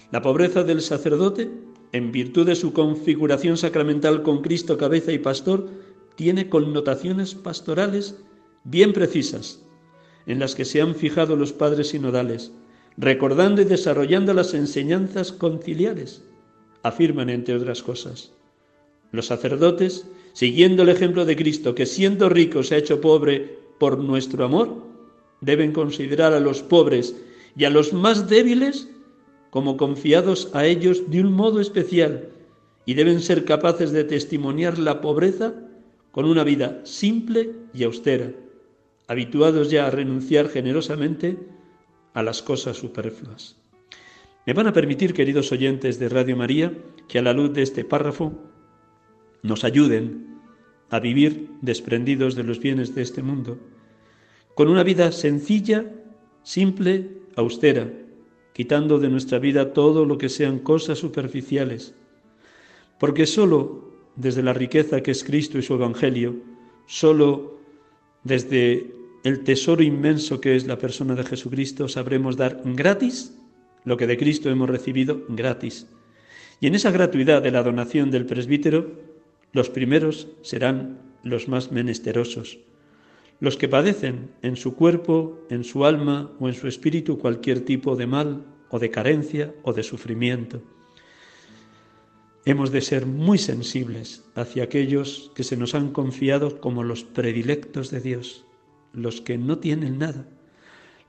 La 0.10 0.24
pobreza 0.24 0.64
del 0.64 0.82
sacerdote 0.82 1.52
en 1.92 2.12
virtud 2.12 2.48
de 2.48 2.56
su 2.56 2.74
configuración 2.74 3.56
sacramental 3.56 4.24
con 4.24 4.42
Cristo 4.42 4.80
cabeza 4.80 5.12
y 5.12 5.20
pastor, 5.20 5.70
tiene 6.16 6.50
connotaciones 6.50 7.36
pastorales 7.36 8.16
bien 8.64 8.94
precisas, 8.94 9.62
en 10.26 10.40
las 10.40 10.56
que 10.56 10.66
se 10.66 10.82
han 10.82 10.96
fijado 10.96 11.36
los 11.36 11.54
padres 11.54 11.90
sinodales, 11.90 12.52
recordando 12.98 13.62
y 13.62 13.66
desarrollando 13.66 14.34
las 14.34 14.56
enseñanzas 14.56 15.32
conciliares. 15.32 16.24
Afirman, 16.82 17.30
entre 17.30 17.58
otras 17.58 17.84
cosas, 17.84 18.32
los 19.12 19.28
sacerdotes, 19.28 20.08
siguiendo 20.34 20.82
el 20.82 20.90
ejemplo 20.90 21.26
de 21.26 21.36
Cristo, 21.36 21.76
que 21.76 21.86
siendo 21.86 22.28
rico 22.28 22.64
se 22.64 22.74
ha 22.74 22.80
hecho 22.80 23.02
pobre 23.02 23.60
por 23.78 24.00
nuestro 24.00 24.46
amor, 24.46 24.91
deben 25.42 25.74
considerar 25.74 26.34
a 26.34 26.40
los 26.40 26.62
pobres 26.64 27.16
y 27.58 27.66
a 27.66 27.70
los 27.70 27.94
más 27.94 28.30
débiles 28.30 28.90
como 29.50 29.76
confiados 29.76 30.50
a 30.54 30.66
ellos 30.66 31.10
de 31.12 31.22
un 31.22 31.34
modo 31.34 31.60
especial 31.60 32.30
y 32.86 32.94
deben 32.94 33.20
ser 33.20 33.46
capaces 33.46 33.92
de 33.92 34.04
testimoniar 34.04 34.80
la 34.80 35.02
pobreza 35.02 35.54
con 36.12 36.26
una 36.26 36.44
vida 36.44 36.82
simple 36.84 37.52
y 37.74 37.84
austera, 37.84 38.32
habituados 39.08 39.70
ya 39.70 39.88
a 39.88 39.92
renunciar 39.92 40.50
generosamente 40.50 41.38
a 42.14 42.24
las 42.24 42.42
cosas 42.42 42.78
superfluas. 42.78 43.58
Me 44.46 44.54
van 44.54 44.68
a 44.68 44.74
permitir, 44.74 45.14
queridos 45.14 45.52
oyentes 45.52 46.00
de 46.00 46.10
Radio 46.10 46.36
María, 46.36 46.74
que 47.08 47.20
a 47.20 47.22
la 47.22 47.34
luz 47.34 47.54
de 47.54 47.62
este 47.62 47.86
párrafo 47.86 48.34
nos 49.44 49.64
ayuden 49.64 50.40
a 50.90 51.00
vivir 51.00 51.50
desprendidos 51.62 52.36
de 52.36 52.44
los 52.44 52.60
bienes 52.60 52.96
de 52.96 53.04
este 53.04 53.22
mundo, 53.22 53.60
con 54.56 54.68
una 54.68 54.84
vida 54.84 55.12
sencilla, 55.12 55.86
simple, 56.44 57.10
austera, 57.36 57.92
quitando 58.54 59.00
de 59.00 59.10
nuestra 59.10 59.40
vida 59.40 59.74
todo 59.74 60.06
lo 60.06 60.18
que 60.18 60.30
sean 60.30 60.60
cosas 60.60 61.00
superficiales, 61.00 61.96
porque 63.00 63.26
sólo 63.26 63.92
desde 64.16 64.44
la 64.44 64.54
riqueza 64.54 65.02
que 65.02 65.12
es 65.12 65.24
Cristo 65.24 65.58
y 65.58 65.64
su 65.64 65.74
Evangelio, 65.74 66.36
sólo 66.86 67.60
desde 68.24 68.94
el 69.24 69.44
tesoro 69.44 69.84
inmenso 69.84 70.42
que 70.42 70.56
es 70.56 70.68
la 70.68 70.78
persona 70.78 71.16
de 71.16 71.24
Jesucristo, 71.24 71.88
sabremos 71.88 72.38
dar 72.38 72.62
gratis 72.66 73.38
lo 73.84 73.98
que 73.98 74.08
de 74.08 74.18
Cristo 74.18 74.50
hemos 74.50 74.70
recibido 74.70 75.24
gratis. 75.30 75.88
Y 76.60 76.68
en 76.68 76.76
esa 76.76 76.92
gratuidad 76.92 77.42
de 77.42 77.52
la 77.52 77.64
donación 77.64 78.12
del 78.12 78.26
presbítero, 78.26 78.92
los 79.54 79.70
primeros 79.70 80.28
serán 80.42 81.00
los 81.24 81.48
más 81.48 81.72
menesterosos, 81.72 82.60
los 83.42 83.58
que 83.58 83.68
padecen 83.68 84.32
en 84.44 84.56
su 84.56 84.76
cuerpo, 84.76 85.40
en 85.50 85.64
su 85.64 85.84
alma 85.84 86.32
o 86.40 86.48
en 86.48 86.54
su 86.54 86.68
espíritu 86.68 87.18
cualquier 87.18 87.66
tipo 87.66 87.96
de 87.96 88.06
mal 88.06 88.46
o 88.70 88.78
de 88.78 88.92
carencia 88.92 89.54
o 89.64 89.74
de 89.74 89.82
sufrimiento. 89.82 90.62
Hemos 92.46 92.72
de 92.72 92.82
ser 92.82 93.08
muy 93.08 93.40
sensibles 93.40 94.24
hacia 94.36 94.64
aquellos 94.64 95.32
que 95.36 95.44
se 95.44 95.58
nos 95.58 95.74
han 95.74 95.92
confiado 95.92 96.62
como 96.62 96.84
los 96.84 97.04
predilectos 97.04 97.90
de 97.90 98.00
Dios, 98.00 98.46
los 98.94 99.22
que 99.22 99.40
no 99.40 99.58
tienen 99.58 99.98
nada, 99.98 100.28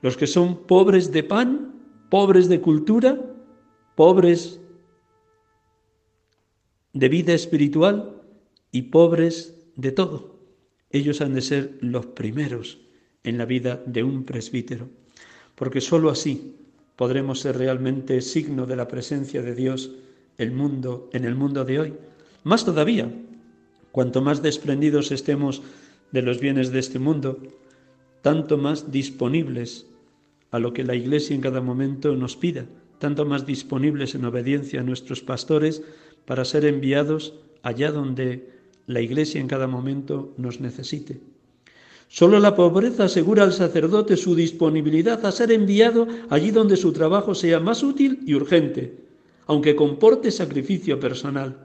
los 0.01 0.17
que 0.17 0.25
son 0.25 0.65
pobres 0.65 1.11
de 1.11 1.23
pan, 1.23 1.75
pobres 2.09 2.49
de 2.49 2.61
cultura, 2.61 3.19
pobres 3.95 4.59
de 6.93 7.09
vida 7.09 7.33
espiritual 7.33 8.23
y 8.71 8.83
pobres 8.83 9.55
de 9.75 9.91
todo 9.91 10.32
ellos 10.93 11.19
han 11.19 11.33
de 11.33 11.41
ser 11.41 11.77
los 11.81 12.05
primeros 12.05 12.77
en 13.23 13.37
la 13.37 13.45
vida 13.45 13.83
de 13.85 14.03
un 14.03 14.23
presbítero, 14.23 14.87
porque 15.55 15.81
sólo 15.81 16.09
así 16.09 16.55
podremos 16.95 17.41
ser 17.41 17.57
realmente 17.57 18.21
signo 18.21 18.65
de 18.65 18.75
la 18.75 18.87
presencia 18.87 19.41
de 19.41 19.55
Dios 19.55 19.91
en 20.37 20.49
el 21.25 21.35
mundo 21.35 21.65
de 21.65 21.79
hoy. 21.79 21.93
Más 22.43 22.63
todavía, 22.63 23.11
cuanto 23.91 24.21
más 24.21 24.41
desprendidos 24.41 25.11
estemos 25.11 25.63
de 26.11 26.21
los 26.21 26.39
bienes 26.39 26.71
de 26.71 26.79
este 26.79 26.99
mundo, 26.99 27.39
tanto 28.21 28.57
más 28.57 28.91
disponibles 28.91 29.87
a 30.51 30.59
lo 30.59 30.73
que 30.73 30.83
la 30.83 30.95
Iglesia 30.95 31.35
en 31.35 31.41
cada 31.41 31.61
momento 31.61 32.15
nos 32.15 32.37
pida, 32.37 32.65
tanto 32.99 33.25
más 33.25 33.47
disponibles 33.47 34.13
en 34.13 34.25
obediencia 34.25 34.81
a 34.81 34.83
nuestros 34.83 35.21
pastores 35.21 35.81
para 36.25 36.45
ser 36.45 36.65
enviados 36.65 37.33
allá 37.63 37.91
donde 37.91 38.52
la 38.87 39.01
Iglesia 39.01 39.39
en 39.39 39.47
cada 39.47 39.67
momento 39.67 40.33
nos 40.37 40.59
necesite. 40.59 41.21
Solo 42.07 42.39
la 42.39 42.55
pobreza 42.55 43.05
asegura 43.05 43.43
al 43.43 43.53
sacerdote 43.53 44.17
su 44.17 44.35
disponibilidad 44.35 45.25
a 45.25 45.31
ser 45.31 45.51
enviado 45.51 46.07
allí 46.29 46.51
donde 46.51 46.77
su 46.77 46.93
trabajo 46.93 47.33
sea 47.33 47.59
más 47.59 47.81
útil 47.81 48.19
y 48.25 48.35
urgente, 48.35 48.97
aunque 49.47 49.75
comporte 49.75 50.29
sacrificio 50.29 50.99
personal. 50.99 51.57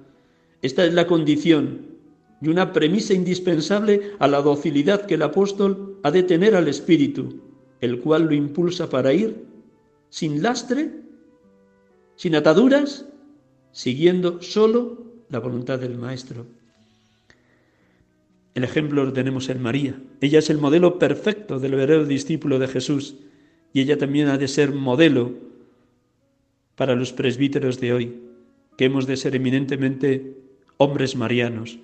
Esta 0.63 0.85
es 0.87 0.95
la 0.95 1.07
condición 1.07 1.89
y 2.41 2.49
una 2.49 2.73
premisa 2.73 3.15
indispensable 3.15 4.13
a 4.19 4.29
la 4.29 4.41
docilidad 4.41 5.07
que 5.07 5.15
el 5.15 5.23
apóstol 5.23 5.99
ha 6.03 6.11
de 6.11 6.23
tener 6.23 6.55
al 6.55 6.69
Espíritu, 6.69 7.43
el 7.81 8.01
cual 8.01 8.25
lo 8.25 8.35
impulsa 8.35 8.89
para 8.89 9.13
ir 9.13 9.45
sin 10.09 10.43
lastre, 10.43 10.91
sin 12.17 12.35
ataduras, 12.35 13.07
siguiendo 13.73 14.41
solo 14.41 15.05
la 15.29 15.41
voluntad 15.41 15.79
del 15.79 15.99
Maestro. 15.99 16.47
El 18.59 18.65
ejemplo 18.65 19.05
lo 19.05 19.13
tenemos 19.13 19.49
en 19.51 19.63
María. 19.63 19.95
Ella 20.21 20.41
es 20.41 20.51
el 20.51 20.59
modelo 20.59 20.99
perfecto 20.99 21.61
del 21.61 21.77
verdadero 21.77 22.05
discípulo 22.07 22.59
de 22.59 22.67
Jesús 22.67 23.15
y 23.73 23.83
ella 23.83 23.99
también 23.99 24.27
ha 24.27 24.37
de 24.37 24.49
ser 24.49 24.73
modelo 24.73 25.35
para 26.75 26.97
los 26.97 27.13
presbíteros 27.13 27.79
de 27.81 27.93
hoy, 27.93 28.17
que 28.77 28.87
hemos 28.87 29.07
de 29.07 29.17
ser 29.17 29.37
eminentemente 29.37 30.35
hombres 30.77 31.15
marianos. 31.15 31.79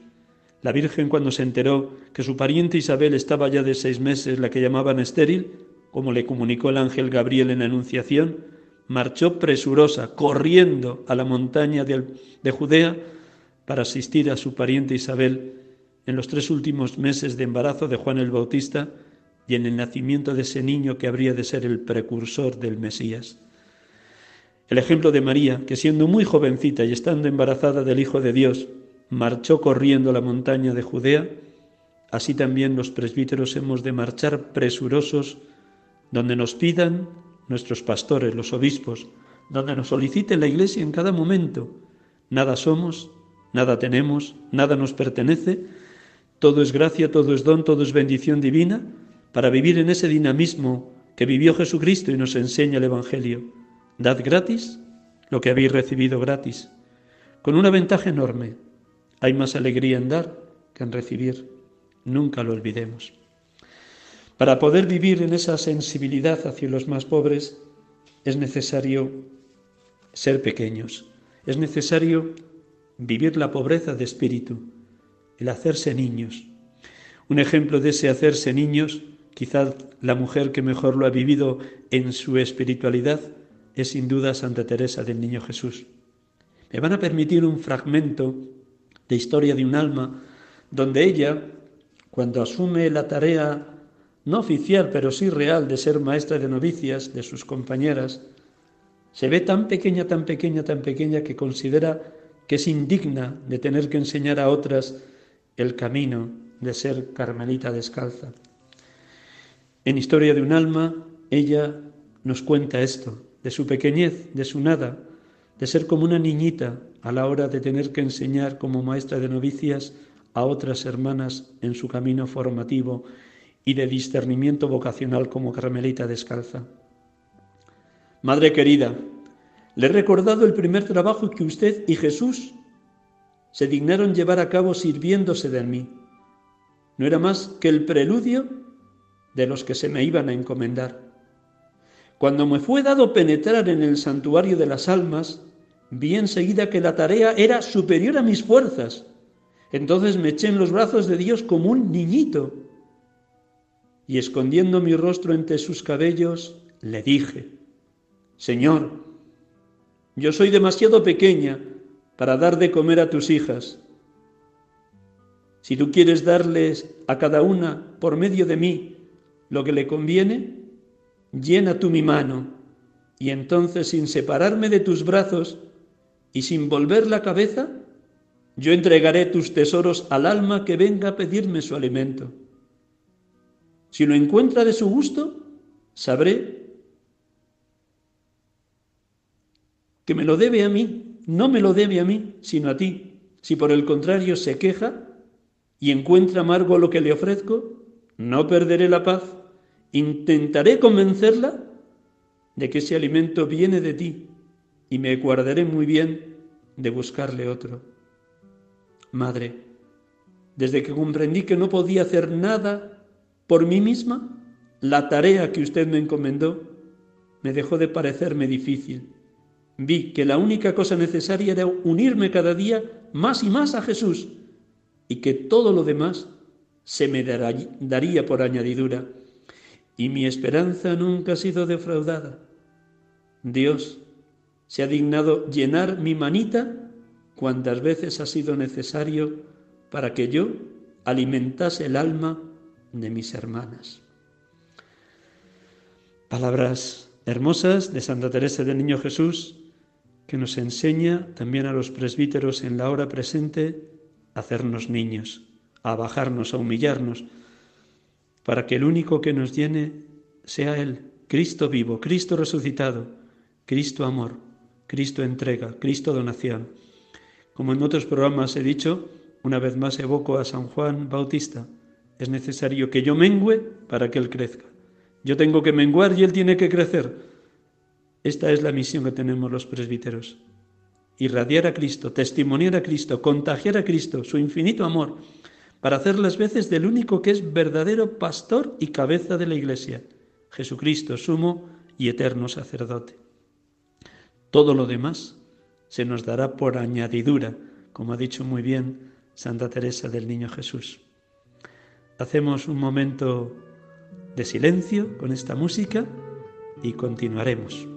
La 0.62 0.72
Virgen 0.72 1.08
cuando 1.08 1.30
se 1.30 1.44
enteró 1.44 1.92
que 2.12 2.24
su 2.24 2.36
pariente 2.36 2.76
Isabel 2.76 3.14
estaba 3.14 3.46
ya 3.46 3.62
de 3.62 3.74
seis 3.74 4.00
meses, 4.00 4.40
la 4.40 4.50
que 4.50 4.60
llamaban 4.60 4.98
estéril, 4.98 5.52
como 5.92 6.10
le 6.10 6.26
comunicó 6.26 6.70
el 6.70 6.78
ángel 6.78 7.08
Gabriel 7.08 7.52
en 7.52 7.60
la 7.60 7.66
Anunciación, 7.66 8.38
marchó 8.88 9.38
presurosa, 9.38 10.16
corriendo 10.16 11.04
a 11.06 11.14
la 11.14 11.24
montaña 11.24 11.84
de, 11.84 12.02
de 12.42 12.50
Judea 12.50 12.96
para 13.64 13.82
asistir 13.82 14.28
a 14.28 14.36
su 14.36 14.56
pariente 14.56 14.96
Isabel 14.96 15.60
en 16.06 16.16
los 16.16 16.28
tres 16.28 16.50
últimos 16.50 16.98
meses 16.98 17.36
de 17.36 17.44
embarazo 17.44 17.88
de 17.88 17.96
Juan 17.96 18.18
el 18.18 18.30
Bautista 18.30 18.88
y 19.46 19.54
en 19.54 19.66
el 19.66 19.76
nacimiento 19.76 20.34
de 20.34 20.42
ese 20.42 20.62
niño 20.62 20.98
que 20.98 21.06
habría 21.06 21.34
de 21.34 21.44
ser 21.44 21.64
el 21.64 21.80
precursor 21.80 22.58
del 22.58 22.78
Mesías. 22.78 23.38
El 24.68 24.78
ejemplo 24.78 25.12
de 25.12 25.20
María, 25.20 25.62
que 25.66 25.76
siendo 25.76 26.08
muy 26.08 26.24
jovencita 26.24 26.84
y 26.84 26.92
estando 26.92 27.28
embarazada 27.28 27.84
del 27.84 28.00
Hijo 28.00 28.20
de 28.20 28.32
Dios, 28.32 28.66
marchó 29.10 29.60
corriendo 29.60 30.10
a 30.10 30.12
la 30.14 30.22
montaña 30.22 30.72
de 30.72 30.82
Judea, 30.82 31.28
así 32.10 32.34
también 32.34 32.74
los 32.74 32.90
presbíteros 32.90 33.56
hemos 33.56 33.82
de 33.82 33.92
marchar 33.92 34.52
presurosos 34.52 35.38
donde 36.10 36.36
nos 36.36 36.54
pidan 36.54 37.08
nuestros 37.48 37.82
pastores, 37.82 38.34
los 38.34 38.52
obispos, 38.52 39.06
donde 39.50 39.76
nos 39.76 39.88
solicite 39.88 40.36
la 40.36 40.46
Iglesia 40.46 40.82
en 40.82 40.92
cada 40.92 41.12
momento. 41.12 41.68
Nada 42.30 42.56
somos, 42.56 43.10
nada 43.52 43.78
tenemos, 43.78 44.36
nada 44.50 44.76
nos 44.76 44.94
pertenece, 44.94 45.66
todo 46.38 46.62
es 46.62 46.72
gracia, 46.72 47.10
todo 47.10 47.34
es 47.34 47.44
don, 47.44 47.64
todo 47.64 47.82
es 47.82 47.92
bendición 47.92 48.40
divina 48.40 48.82
para 49.32 49.50
vivir 49.50 49.78
en 49.78 49.90
ese 49.90 50.08
dinamismo 50.08 50.92
que 51.16 51.26
vivió 51.26 51.54
Jesucristo 51.54 52.10
y 52.10 52.16
nos 52.16 52.36
enseña 52.36 52.78
el 52.78 52.84
Evangelio. 52.84 53.52
Dad 53.98 54.20
gratis 54.24 54.78
lo 55.30 55.40
que 55.40 55.50
habéis 55.50 55.72
recibido 55.72 56.20
gratis, 56.20 56.70
con 57.42 57.54
una 57.54 57.70
ventaja 57.70 58.10
enorme. 58.10 58.54
Hay 59.20 59.32
más 59.32 59.56
alegría 59.56 59.96
en 59.96 60.08
dar 60.08 60.38
que 60.74 60.84
en 60.84 60.92
recibir. 60.92 61.48
Nunca 62.04 62.42
lo 62.42 62.52
olvidemos. 62.52 63.14
Para 64.36 64.58
poder 64.58 64.86
vivir 64.86 65.22
en 65.22 65.32
esa 65.32 65.56
sensibilidad 65.56 66.46
hacia 66.46 66.68
los 66.68 66.88
más 66.88 67.04
pobres 67.04 67.56
es 68.24 68.36
necesario 68.36 69.10
ser 70.12 70.42
pequeños, 70.42 71.06
es 71.46 71.56
necesario 71.56 72.34
vivir 72.98 73.36
la 73.36 73.50
pobreza 73.50 73.94
de 73.94 74.04
espíritu, 74.04 74.58
el 75.38 75.48
hacerse 75.48 75.94
niños. 75.94 76.46
Un 77.28 77.38
ejemplo 77.38 77.80
de 77.80 77.90
ese 77.90 78.08
hacerse 78.08 78.52
niños, 78.52 79.02
quizás 79.34 79.74
la 80.00 80.14
mujer 80.14 80.52
que 80.52 80.62
mejor 80.62 80.96
lo 80.96 81.06
ha 81.06 81.10
vivido 81.10 81.58
en 81.90 82.12
su 82.12 82.38
espiritualidad, 82.38 83.20
es 83.74 83.90
sin 83.90 84.08
duda 84.08 84.34
Santa 84.34 84.66
Teresa 84.66 85.02
del 85.04 85.20
Niño 85.20 85.40
Jesús. 85.40 85.86
Me 86.72 86.80
van 86.80 86.92
a 86.92 87.00
permitir 87.00 87.44
un 87.44 87.58
fragmento 87.58 88.34
de 89.08 89.16
historia 89.16 89.54
de 89.54 89.64
un 89.64 89.74
alma 89.74 90.22
donde 90.70 91.04
ella, 91.04 91.42
cuando 92.10 92.42
asume 92.42 92.90
la 92.90 93.08
tarea 93.08 93.66
no 94.24 94.40
oficial, 94.40 94.90
pero 94.90 95.10
sí 95.10 95.28
real, 95.30 95.68
de 95.68 95.76
ser 95.76 96.00
maestra 96.00 96.38
de 96.38 96.48
novicias 96.48 97.12
de 97.12 97.22
sus 97.22 97.44
compañeras, 97.44 98.22
se 99.12 99.28
ve 99.28 99.40
tan 99.40 99.68
pequeña, 99.68 100.06
tan 100.06 100.24
pequeña, 100.24 100.64
tan 100.64 100.82
pequeña 100.82 101.22
que 101.22 101.36
considera 101.36 102.02
que 102.46 102.56
es 102.56 102.66
indigna 102.66 103.36
de 103.48 103.58
tener 103.58 103.88
que 103.88 103.98
enseñar 103.98 104.40
a 104.40 104.48
otras 104.48 104.96
el 105.56 105.76
camino 105.76 106.30
de 106.60 106.74
ser 106.74 107.12
carmelita 107.12 107.70
descalza. 107.70 108.32
En 109.84 109.98
Historia 109.98 110.34
de 110.34 110.42
un 110.42 110.52
alma, 110.52 110.94
ella 111.30 111.80
nos 112.22 112.42
cuenta 112.42 112.80
esto, 112.80 113.22
de 113.42 113.50
su 113.50 113.66
pequeñez, 113.66 114.34
de 114.34 114.44
su 114.44 114.60
nada, 114.60 114.98
de 115.58 115.66
ser 115.66 115.86
como 115.86 116.04
una 116.04 116.18
niñita 116.18 116.80
a 117.02 117.12
la 117.12 117.26
hora 117.26 117.48
de 117.48 117.60
tener 117.60 117.92
que 117.92 118.00
enseñar 118.00 118.58
como 118.58 118.82
maestra 118.82 119.20
de 119.20 119.28
novicias 119.28 119.92
a 120.32 120.44
otras 120.44 120.84
hermanas 120.86 121.52
en 121.60 121.74
su 121.74 121.86
camino 121.86 122.26
formativo 122.26 123.04
y 123.64 123.74
de 123.74 123.86
discernimiento 123.86 124.68
vocacional 124.68 125.28
como 125.28 125.52
carmelita 125.52 126.06
descalza. 126.06 126.64
Madre 128.22 128.52
querida, 128.52 128.94
le 129.76 129.86
he 129.86 129.90
recordado 129.90 130.46
el 130.46 130.54
primer 130.54 130.84
trabajo 130.84 131.30
que 131.30 131.44
usted 131.44 131.84
y 131.86 131.96
Jesús 131.96 132.54
se 133.54 133.68
dignaron 133.68 134.16
llevar 134.16 134.40
a 134.40 134.48
cabo 134.48 134.74
sirviéndose 134.74 135.48
de 135.48 135.62
mí. 135.62 135.88
No 136.98 137.06
era 137.06 137.20
más 137.20 137.56
que 137.60 137.68
el 137.68 137.84
preludio 137.84 138.48
de 139.36 139.46
los 139.46 139.62
que 139.62 139.76
se 139.76 139.88
me 139.88 140.02
iban 140.02 140.28
a 140.28 140.32
encomendar. 140.32 141.00
Cuando 142.18 142.48
me 142.48 142.58
fue 142.58 142.82
dado 142.82 143.12
penetrar 143.12 143.68
en 143.68 143.84
el 143.84 143.96
santuario 143.96 144.56
de 144.56 144.66
las 144.66 144.88
almas, 144.88 145.40
vi 145.92 146.16
enseguida 146.16 146.68
que 146.68 146.80
la 146.80 146.96
tarea 146.96 147.30
era 147.36 147.62
superior 147.62 148.18
a 148.18 148.22
mis 148.22 148.42
fuerzas. 148.42 149.06
Entonces 149.70 150.16
me 150.16 150.30
eché 150.30 150.48
en 150.48 150.58
los 150.58 150.72
brazos 150.72 151.06
de 151.06 151.16
Dios 151.16 151.44
como 151.44 151.70
un 151.70 151.92
niñito 151.92 152.52
y 154.08 154.18
escondiendo 154.18 154.80
mi 154.80 154.96
rostro 154.96 155.32
entre 155.32 155.58
sus 155.58 155.84
cabellos, 155.84 156.60
le 156.80 157.04
dije, 157.04 157.52
Señor, 158.36 159.04
yo 160.16 160.32
soy 160.32 160.50
demasiado 160.50 161.04
pequeña 161.04 161.60
para 162.16 162.36
dar 162.36 162.58
de 162.58 162.70
comer 162.70 163.00
a 163.00 163.10
tus 163.10 163.30
hijas. 163.30 163.78
Si 165.62 165.76
tú 165.76 165.90
quieres 165.90 166.24
darles 166.24 166.94
a 167.06 167.18
cada 167.18 167.42
una 167.42 167.96
por 167.98 168.16
medio 168.16 168.46
de 168.46 168.56
mí 168.56 168.96
lo 169.48 169.64
que 169.64 169.72
le 169.72 169.86
conviene, 169.86 170.58
llena 171.32 171.78
tú 171.78 171.90
mi 171.90 172.02
mano 172.02 172.48
y 173.18 173.30
entonces 173.30 173.88
sin 173.88 174.06
separarme 174.06 174.68
de 174.68 174.80
tus 174.80 175.04
brazos 175.04 175.58
y 176.32 176.42
sin 176.42 176.68
volver 176.68 177.06
la 177.06 177.22
cabeza, 177.22 177.68
yo 178.56 178.72
entregaré 178.72 179.26
tus 179.26 179.54
tesoros 179.54 180.06
al 180.10 180.26
alma 180.26 180.64
que 180.64 180.76
venga 180.76 181.10
a 181.10 181.16
pedirme 181.16 181.62
su 181.62 181.74
alimento. 181.74 182.30
Si 183.90 184.06
lo 184.06 184.14
encuentra 184.14 184.64
de 184.64 184.72
su 184.72 184.88
gusto, 184.88 185.40
sabré 185.94 186.64
que 190.04 190.14
me 190.14 190.24
lo 190.24 190.36
debe 190.36 190.62
a 190.62 190.68
mí 190.68 191.03
no 191.26 191.48
me 191.48 191.60
lo 191.60 191.74
debe 191.74 192.00
a 192.00 192.04
mí, 192.04 192.36
sino 192.40 192.70
a 192.70 192.76
ti. 192.76 193.20
Si 193.40 193.56
por 193.56 193.72
el 193.72 193.84
contrario 193.84 194.36
se 194.36 194.58
queja 194.58 195.08
y 195.78 195.90
encuentra 195.90 196.40
amargo 196.40 196.78
lo 196.78 196.90
que 196.90 197.00
le 197.00 197.12
ofrezco, 197.12 197.82
no 198.16 198.46
perderé 198.46 198.88
la 198.88 199.02
paz. 199.02 199.22
Intentaré 199.92 200.78
convencerla 200.78 201.64
de 202.56 202.70
que 202.70 202.78
ese 202.78 202.96
alimento 202.96 203.46
viene 203.46 203.80
de 203.80 203.94
ti 203.94 204.28
y 204.90 204.98
me 204.98 205.16
guardaré 205.16 205.64
muy 205.64 205.86
bien 205.86 206.36
de 206.76 206.90
buscarle 206.90 207.48
otro. 207.48 207.82
Madre, 209.12 209.62
desde 210.56 210.82
que 210.82 210.92
comprendí 210.92 211.42
que 211.42 211.56
no 211.56 211.68
podía 211.68 212.02
hacer 212.02 212.30
nada 212.30 213.04
por 213.46 213.66
mí 213.66 213.80
misma, 213.80 214.40
la 214.80 215.08
tarea 215.08 215.52
que 215.52 215.62
usted 215.62 215.86
me 215.86 215.98
encomendó 215.98 216.62
me 217.42 217.52
dejó 217.52 217.78
de 217.78 217.88
parecerme 217.88 218.46
difícil 218.46 219.13
vi 219.76 220.12
que 220.12 220.24
la 220.24 220.38
única 220.38 220.74
cosa 220.74 220.96
necesaria 220.96 221.52
era 221.52 221.66
unirme 221.66 222.30
cada 222.30 222.54
día 222.54 222.82
más 223.12 223.42
y 223.42 223.50
más 223.50 223.74
a 223.74 223.82
Jesús 223.82 224.28
y 225.08 225.16
que 225.16 225.34
todo 225.34 225.72
lo 225.72 225.84
demás 225.84 226.28
se 226.84 227.08
me 227.08 227.24
daría 227.24 228.26
por 228.26 228.42
añadidura. 228.42 229.06
Y 229.96 230.08
mi 230.08 230.26
esperanza 230.26 230.94
nunca 230.94 231.32
ha 231.32 231.36
sido 231.36 231.66
defraudada. 231.66 232.38
Dios 233.42 234.00
se 234.66 234.82
ha 234.82 234.86
dignado 234.86 235.48
llenar 235.50 235.98
mi 235.98 236.14
manita 236.14 236.90
cuantas 237.36 237.80
veces 237.80 238.20
ha 238.20 238.26
sido 238.26 238.56
necesario 238.56 239.42
para 239.90 240.14
que 240.14 240.28
yo 240.28 240.48
alimentase 241.04 241.86
el 241.86 241.96
alma 241.96 242.40
de 242.92 243.10
mis 243.10 243.34
hermanas. 243.34 244.00
Palabras 246.28 247.10
hermosas 247.26 247.92
de 247.92 248.00
Santa 248.00 248.30
Teresa 248.30 248.64
del 248.64 248.78
Niño 248.78 248.98
Jesús 248.98 249.63
que 250.26 250.36
nos 250.38 250.56
enseña 250.58 251.28
también 251.34 251.66
a 251.66 251.72
los 251.72 251.90
presbíteros 251.90 252.62
en 252.62 252.76
la 252.78 252.90
hora 252.90 253.08
presente 253.08 253.90
a 254.34 254.40
hacernos 254.40 254.88
niños, 254.88 255.42
a 255.82 255.94
bajarnos, 255.94 256.54
a 256.54 256.56
humillarnos, 256.56 257.24
para 258.42 258.66
que 258.66 258.76
el 258.76 258.84
único 258.84 259.20
que 259.20 259.32
nos 259.32 259.52
llene 259.52 259.92
sea 260.44 260.78
Él, 260.78 261.12
Cristo 261.28 261.68
vivo, 261.68 262.00
Cristo 262.00 262.36
resucitado, 262.36 263.06
Cristo 263.66 264.04
amor, 264.04 264.38
Cristo 264.86 265.22
entrega, 265.22 265.76
Cristo 265.78 266.12
donación. 266.12 266.68
Como 267.54 267.72
en 267.72 267.82
otros 267.82 268.04
programas 268.04 268.56
he 268.56 268.62
dicho, 268.62 269.08
una 269.42 269.58
vez 269.58 269.76
más 269.76 269.98
evoco 269.98 270.38
a 270.38 270.44
San 270.44 270.68
Juan 270.68 271.08
Bautista. 271.08 271.66
Es 272.18 272.28
necesario 272.28 272.90
que 272.90 273.02
yo 273.02 273.14
mengüe 273.14 273.58
para 273.88 274.10
que 274.10 274.18
Él 274.18 274.30
crezca. 274.30 274.64
Yo 275.22 275.36
tengo 275.36 275.62
que 275.62 275.72
menguar 275.72 276.18
y 276.18 276.24
Él 276.24 276.32
tiene 276.32 276.56
que 276.56 276.68
crecer. 276.68 277.33
Esta 278.24 278.50
es 278.50 278.62
la 278.62 278.72
misión 278.72 279.04
que 279.04 279.12
tenemos 279.12 279.52
los 279.52 279.66
presbíteros. 279.66 280.38
Irradiar 281.18 281.66
a 281.66 281.74
Cristo, 281.74 282.12
testimoniar 282.12 282.74
a 282.74 282.82
Cristo, 282.82 283.20
contagiar 283.20 283.76
a 283.76 283.84
Cristo, 283.84 284.24
su 284.24 284.38
infinito 284.38 284.84
amor, 284.84 285.18
para 285.80 285.98
hacer 285.98 286.18
las 286.18 286.38
veces 286.38 286.70
del 286.70 286.86
único 286.86 287.20
que 287.20 287.30
es 287.30 287.52
verdadero 287.52 288.18
pastor 288.18 288.76
y 288.80 288.88
cabeza 288.88 289.36
de 289.36 289.46
la 289.46 289.54
Iglesia, 289.54 290.02
Jesucristo, 290.50 291.18
sumo 291.18 291.68
y 291.98 292.08
eterno 292.08 292.48
sacerdote. 292.48 293.18
Todo 294.50 294.74
lo 294.74 294.86
demás 294.86 295.36
se 295.88 296.06
nos 296.06 296.24
dará 296.24 296.56
por 296.56 296.78
añadidura, 296.78 297.54
como 297.92 298.14
ha 298.14 298.16
dicho 298.16 298.42
muy 298.42 298.62
bien 298.62 299.12
Santa 299.34 299.68
Teresa 299.68 300.08
del 300.08 300.26
Niño 300.26 300.48
Jesús. 300.48 301.00
Hacemos 302.18 302.68
un 302.68 302.78
momento 302.78 303.54
de 304.34 304.44
silencio 304.46 305.18
con 305.18 305.30
esta 305.30 305.54
música 305.54 306.06
y 306.82 306.94
continuaremos. 306.94 307.93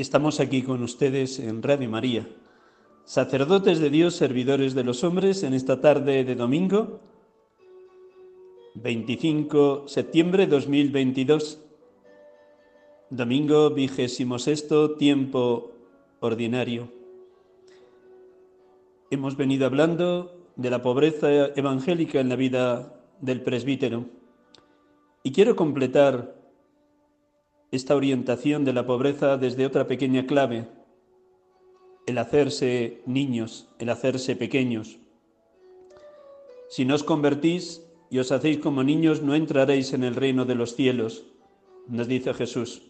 Estamos 0.00 0.40
aquí 0.40 0.62
con 0.62 0.82
ustedes 0.82 1.38
en 1.40 1.62
Radio 1.62 1.90
María, 1.90 2.26
sacerdotes 3.04 3.80
de 3.80 3.90
Dios, 3.90 4.14
servidores 4.14 4.72
de 4.72 4.82
los 4.82 5.04
hombres, 5.04 5.42
en 5.42 5.52
esta 5.52 5.82
tarde 5.82 6.24
de 6.24 6.34
domingo, 6.36 7.00
25 8.76 9.82
de 9.82 9.88
septiembre 9.90 10.46
2022, 10.46 11.60
domingo 13.10 13.68
vigésimo 13.74 14.38
sexto, 14.38 14.92
tiempo 14.92 15.72
ordinario. 16.20 16.90
Hemos 19.10 19.36
venido 19.36 19.66
hablando 19.66 20.34
de 20.56 20.70
la 20.70 20.80
pobreza 20.80 21.30
evangélica 21.54 22.20
en 22.20 22.30
la 22.30 22.36
vida 22.36 23.04
del 23.20 23.42
presbítero. 23.42 24.06
Y 25.22 25.32
quiero 25.32 25.56
completar 25.56 26.39
esta 27.70 27.94
orientación 27.94 28.64
de 28.64 28.72
la 28.72 28.86
pobreza 28.86 29.36
desde 29.36 29.66
otra 29.66 29.86
pequeña 29.86 30.26
clave, 30.26 30.66
el 32.06 32.18
hacerse 32.18 33.02
niños, 33.06 33.68
el 33.78 33.90
hacerse 33.90 34.34
pequeños. 34.34 34.98
Si 36.68 36.84
no 36.84 36.94
os 36.94 37.04
convertís 37.04 37.82
y 38.10 38.18
os 38.18 38.32
hacéis 38.32 38.58
como 38.58 38.82
niños, 38.82 39.22
no 39.22 39.34
entraréis 39.34 39.92
en 39.92 40.02
el 40.02 40.16
reino 40.16 40.44
de 40.44 40.56
los 40.56 40.74
cielos, 40.74 41.24
nos 41.86 42.08
dice 42.08 42.34
Jesús. 42.34 42.82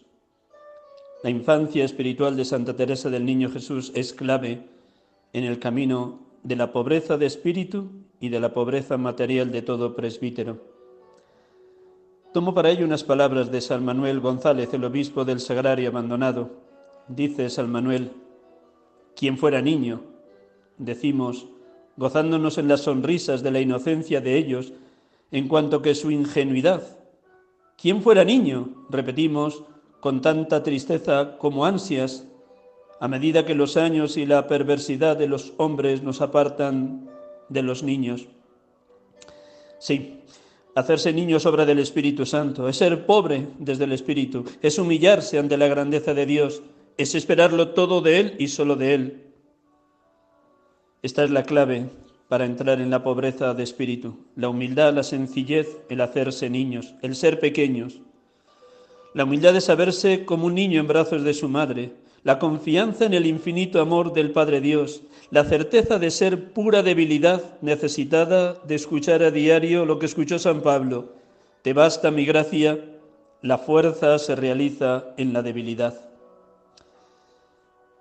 La 1.23 1.29
infancia 1.29 1.85
espiritual 1.85 2.35
de 2.35 2.45
Santa 2.45 2.75
Teresa 2.75 3.11
del 3.11 3.25
Niño 3.25 3.51
Jesús 3.51 3.91
es 3.93 4.13
clave 4.13 4.67
en 5.33 5.43
el 5.43 5.59
camino 5.59 6.19
de 6.43 6.55
la 6.55 6.71
pobreza 6.71 7.17
de 7.17 7.27
espíritu 7.27 7.91
y 8.19 8.29
de 8.29 8.39
la 8.39 8.53
pobreza 8.53 8.97
material 8.97 9.51
de 9.51 9.61
todo 9.61 9.95
presbítero. 9.95 10.70
Tomo 12.33 12.53
para 12.53 12.69
ello 12.69 12.85
unas 12.85 13.03
palabras 13.03 13.51
de 13.51 13.59
San 13.59 13.83
Manuel 13.83 14.21
González, 14.21 14.73
el 14.73 14.85
obispo 14.85 15.25
del 15.25 15.41
Sagrario 15.41 15.89
abandonado. 15.89 16.49
Dice 17.09 17.49
San 17.49 17.69
Manuel, 17.69 18.13
quien 19.17 19.37
fuera 19.37 19.61
niño, 19.61 20.01
decimos, 20.77 21.47
gozándonos 21.97 22.57
en 22.57 22.69
las 22.69 22.81
sonrisas 22.81 23.43
de 23.43 23.51
la 23.51 23.59
inocencia 23.59 24.21
de 24.21 24.37
ellos, 24.37 24.71
en 25.31 25.49
cuanto 25.49 25.81
que 25.81 25.93
su 25.93 26.09
ingenuidad. 26.09 26.97
Quien 27.77 28.01
fuera 28.01 28.23
niño, 28.23 28.85
repetimos, 28.89 29.65
con 29.99 30.21
tanta 30.21 30.63
tristeza 30.63 31.37
como 31.37 31.65
ansias, 31.65 32.25
a 33.01 33.09
medida 33.09 33.45
que 33.45 33.55
los 33.55 33.75
años 33.75 34.15
y 34.15 34.25
la 34.25 34.47
perversidad 34.47 35.17
de 35.17 35.27
los 35.27 35.51
hombres 35.57 36.01
nos 36.01 36.21
apartan 36.21 37.09
de 37.49 37.61
los 37.61 37.83
niños. 37.83 38.27
Sí, 39.79 40.21
Hacerse 40.73 41.11
niño 41.11 41.37
es 41.37 41.45
obra 41.45 41.65
del 41.65 41.79
Espíritu 41.79 42.25
Santo, 42.25 42.69
es 42.69 42.77
ser 42.77 43.05
pobre 43.05 43.47
desde 43.59 43.83
el 43.83 43.91
Espíritu, 43.91 44.45
es 44.61 44.79
humillarse 44.79 45.37
ante 45.37 45.57
la 45.57 45.67
grandeza 45.67 46.13
de 46.13 46.25
Dios, 46.25 46.61
es 46.97 47.13
esperarlo 47.13 47.69
todo 47.69 48.01
de 48.01 48.19
Él 48.19 48.35
y 48.39 48.47
solo 48.47 48.75
de 48.75 48.93
Él. 48.93 49.23
Esta 51.01 51.23
es 51.23 51.31
la 51.31 51.43
clave 51.43 51.89
para 52.29 52.45
entrar 52.45 52.79
en 52.79 52.89
la 52.89 53.03
pobreza 53.03 53.53
de 53.53 53.63
espíritu, 53.63 54.27
la 54.37 54.47
humildad, 54.47 54.93
la 54.93 55.03
sencillez, 55.03 55.67
el 55.89 55.99
hacerse 55.99 56.49
niños, 56.49 56.95
el 57.01 57.15
ser 57.15 57.41
pequeños. 57.41 57.99
La 59.13 59.25
humildad 59.25 59.53
de 59.53 59.59
saberse 59.59 60.23
como 60.23 60.45
un 60.45 60.55
niño 60.55 60.79
en 60.79 60.87
brazos 60.87 61.23
de 61.23 61.33
su 61.33 61.49
madre, 61.49 61.91
la 62.23 62.37
confianza 62.37 63.05
en 63.05 63.13
el 63.13 63.25
infinito 63.25 63.81
amor 63.81 64.13
del 64.13 64.31
Padre 64.31 64.61
Dios, 64.61 65.01
la 65.31 65.43
certeza 65.43 65.97
de 65.97 66.11
ser 66.11 66.53
pura 66.53 66.83
debilidad 66.83 67.59
necesitada 67.61 68.53
de 68.53 68.75
escuchar 68.75 69.23
a 69.23 69.31
diario 69.31 69.85
lo 69.85 69.97
que 69.97 70.05
escuchó 70.05 70.37
San 70.37 70.61
Pablo. 70.61 71.13
Te 71.63 71.73
basta 71.73 72.11
mi 72.11 72.25
gracia, 72.25 72.79
la 73.41 73.57
fuerza 73.57 74.19
se 74.19 74.35
realiza 74.35 75.05
en 75.17 75.33
la 75.33 75.41
debilidad. 75.41 75.99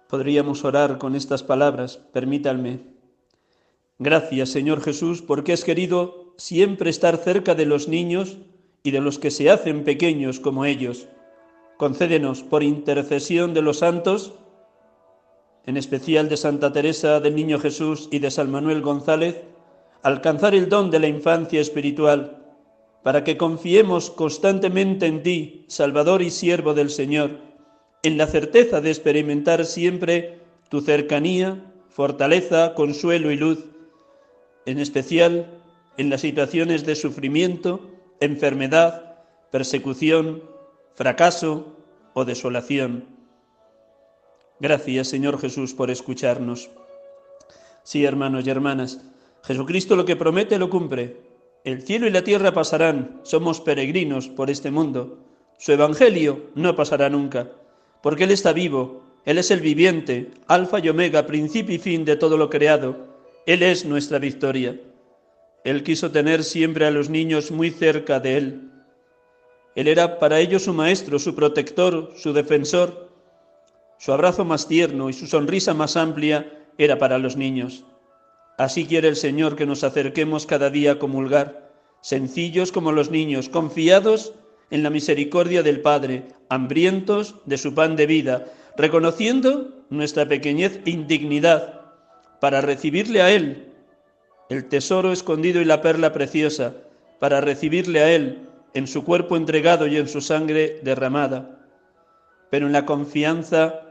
Podríamos 0.09 0.65
orar 0.65 0.99
con 0.99 1.15
estas 1.15 1.43
palabras, 1.43 1.99
permítanme. 2.13 2.81
Gracias, 3.99 4.51
Señor 4.51 4.83
Jesús, 4.83 5.23
porque 5.23 5.53
has 5.53 5.65
querido 5.65 6.35
siempre 6.37 6.91
estar 6.91 7.17
cerca 7.17 7.55
de 7.55 7.65
los 7.65 7.89
niños 7.89 8.37
y 8.83 8.91
de 8.91 9.01
los 9.01 9.19
que 9.19 9.31
se 9.31 9.51
hacen 9.51 9.85
pequeños 9.85 10.41
como 10.41 10.65
ellos 10.65 11.07
concédenos 11.81 12.43
por 12.43 12.63
intercesión 12.63 13.55
de 13.55 13.63
los 13.63 13.79
santos, 13.79 14.35
en 15.65 15.79
especial 15.79 16.29
de 16.29 16.37
Santa 16.37 16.75
Teresa 16.75 17.21
del 17.21 17.35
Niño 17.35 17.59
Jesús 17.59 18.07
y 18.13 18.19
de 18.19 18.31
San 18.31 18.51
Manuel 18.51 18.83
González, 18.83 19.41
alcanzar 20.03 20.55
el 20.55 20.69
don 20.69 20.91
de 20.91 20.99
la 20.99 21.09
infancia 21.09 21.59
espiritual, 21.59 22.37
para 23.03 23.25
que 23.25 23.39
confiemos 23.39 24.11
constantemente 24.11 25.07
en 25.07 25.23
ti, 25.23 25.65
Salvador 25.69 26.21
y 26.21 26.29
siervo 26.29 26.75
del 26.75 26.91
Señor, 26.91 27.39
en 28.03 28.19
la 28.19 28.27
certeza 28.27 28.83
de 28.83 28.91
experimentar 28.91 29.65
siempre 29.65 30.39
tu 30.69 30.83
cercanía, 30.83 31.65
fortaleza, 31.89 32.75
consuelo 32.75 33.31
y 33.31 33.39
luz, 33.39 33.65
en 34.67 34.81
especial 34.81 35.47
en 35.97 36.11
las 36.11 36.21
situaciones 36.21 36.85
de 36.85 36.95
sufrimiento, 36.95 37.89
enfermedad, 38.21 39.17
persecución, 39.51 40.43
fracaso 40.95 41.77
o 42.15 42.25
desolación. 42.25 43.07
Gracias, 44.61 45.09
Señor 45.09 45.41
Jesús, 45.41 45.75
por 45.75 45.91
escucharnos. 45.91 46.71
Sí, 47.83 48.05
hermanos 48.05 48.47
y 48.47 48.51
hermanas, 48.51 49.01
Jesucristo 49.43 49.97
lo 49.97 50.05
que 50.05 50.17
promete 50.17 50.59
lo 50.59 50.69
cumple. 50.69 51.17
El 51.65 51.83
cielo 51.83 52.07
y 52.07 52.11
la 52.11 52.25
tierra 52.25 52.53
pasarán, 52.53 53.21
somos 53.23 53.61
peregrinos 53.61 54.29
por 54.29 54.51
este 54.51 54.71
mundo. 54.71 55.19
Su 55.59 55.73
evangelio 55.73 56.51
no 56.55 56.75
pasará 56.77 57.11
nunca, 57.11 57.51
porque 58.03 58.25
Él 58.25 58.31
está 58.31 58.53
vivo, 58.53 59.03
Él 59.25 59.39
es 59.39 59.51
el 59.51 59.61
viviente, 59.61 60.31
alfa 60.47 60.79
y 60.79 60.89
omega, 60.89 61.27
principio 61.27 61.75
y 61.75 61.79
fin 61.79 62.05
de 62.05 62.17
todo 62.17 62.37
lo 62.37 62.49
creado. 62.49 63.09
Él 63.47 63.63
es 63.63 63.85
nuestra 63.85 64.19
victoria. 64.19 64.79
Él 65.65 65.83
quiso 65.83 66.11
tener 66.11 66.45
siempre 66.45 66.87
a 66.87 66.91
los 66.91 67.11
niños 67.11 67.51
muy 67.51 67.71
cerca 67.71 68.21
de 68.21 68.37
Él. 68.37 68.70
Él 69.75 69.89
era 69.89 70.19
para 70.19 70.41
ellos 70.41 70.65
su 70.65 70.75
maestro, 70.75 71.19
su 71.19 71.35
protector, 71.35 72.13
su 72.17 72.33
defensor. 72.33 73.09
Su 73.99 74.13
abrazo 74.13 74.45
más 74.45 74.67
tierno 74.67 75.11
y 75.11 75.13
su 75.13 75.27
sonrisa 75.27 75.75
más 75.75 75.97
amplia 75.97 76.51
era 76.79 76.99
para 76.99 77.19
los 77.19 77.37
niños. 77.37 77.85
Así 78.59 78.87
quiere 78.87 79.09
el 79.09 79.17
Señor 79.17 79.57
que 79.57 79.67
nos 79.67 79.85
acerquemos 79.85 80.47
cada 80.47 80.71
día 80.71 80.93
a 80.93 80.99
comulgar, 80.99 81.71
sencillos 82.01 82.73
como 82.73 82.93
los 82.93 83.11
niños, 83.11 83.49
confiados 83.49 84.33
en 84.71 84.83
la 84.83 84.91
misericordia 84.91 85.63
del 85.63 85.81
Padre, 85.81 86.25
hambrientos 86.49 87.37
de 87.47 87.59
su 87.59 87.75
pan 87.75 87.97
de 87.97 88.07
vida, 88.07 88.47
reconociendo 88.77 89.85
nuestra 89.91 90.27
pequeñez 90.27 90.81
e 90.85 90.91
indignidad, 90.91 91.81
para 92.41 92.61
recibirle 92.61 93.21
a 93.23 93.31
Él, 93.31 93.73
el 94.49 94.69
tesoro 94.69 95.13
escondido 95.13 95.61
y 95.61 95.65
la 95.65 95.83
perla 95.83 96.13
preciosa, 96.13 96.75
para 97.19 97.41
recibirle 97.41 98.01
a 98.01 98.13
Él 98.13 98.50
en 98.75 98.87
su 98.87 99.05
cuerpo 99.05 99.37
entregado 99.37 99.87
y 99.87 99.97
en 99.97 100.09
su 100.09 100.21
sangre 100.21 100.81
derramada, 100.83 101.59
pero 102.51 102.67
en 102.67 102.73
la 102.73 102.87
confianza 102.87 103.83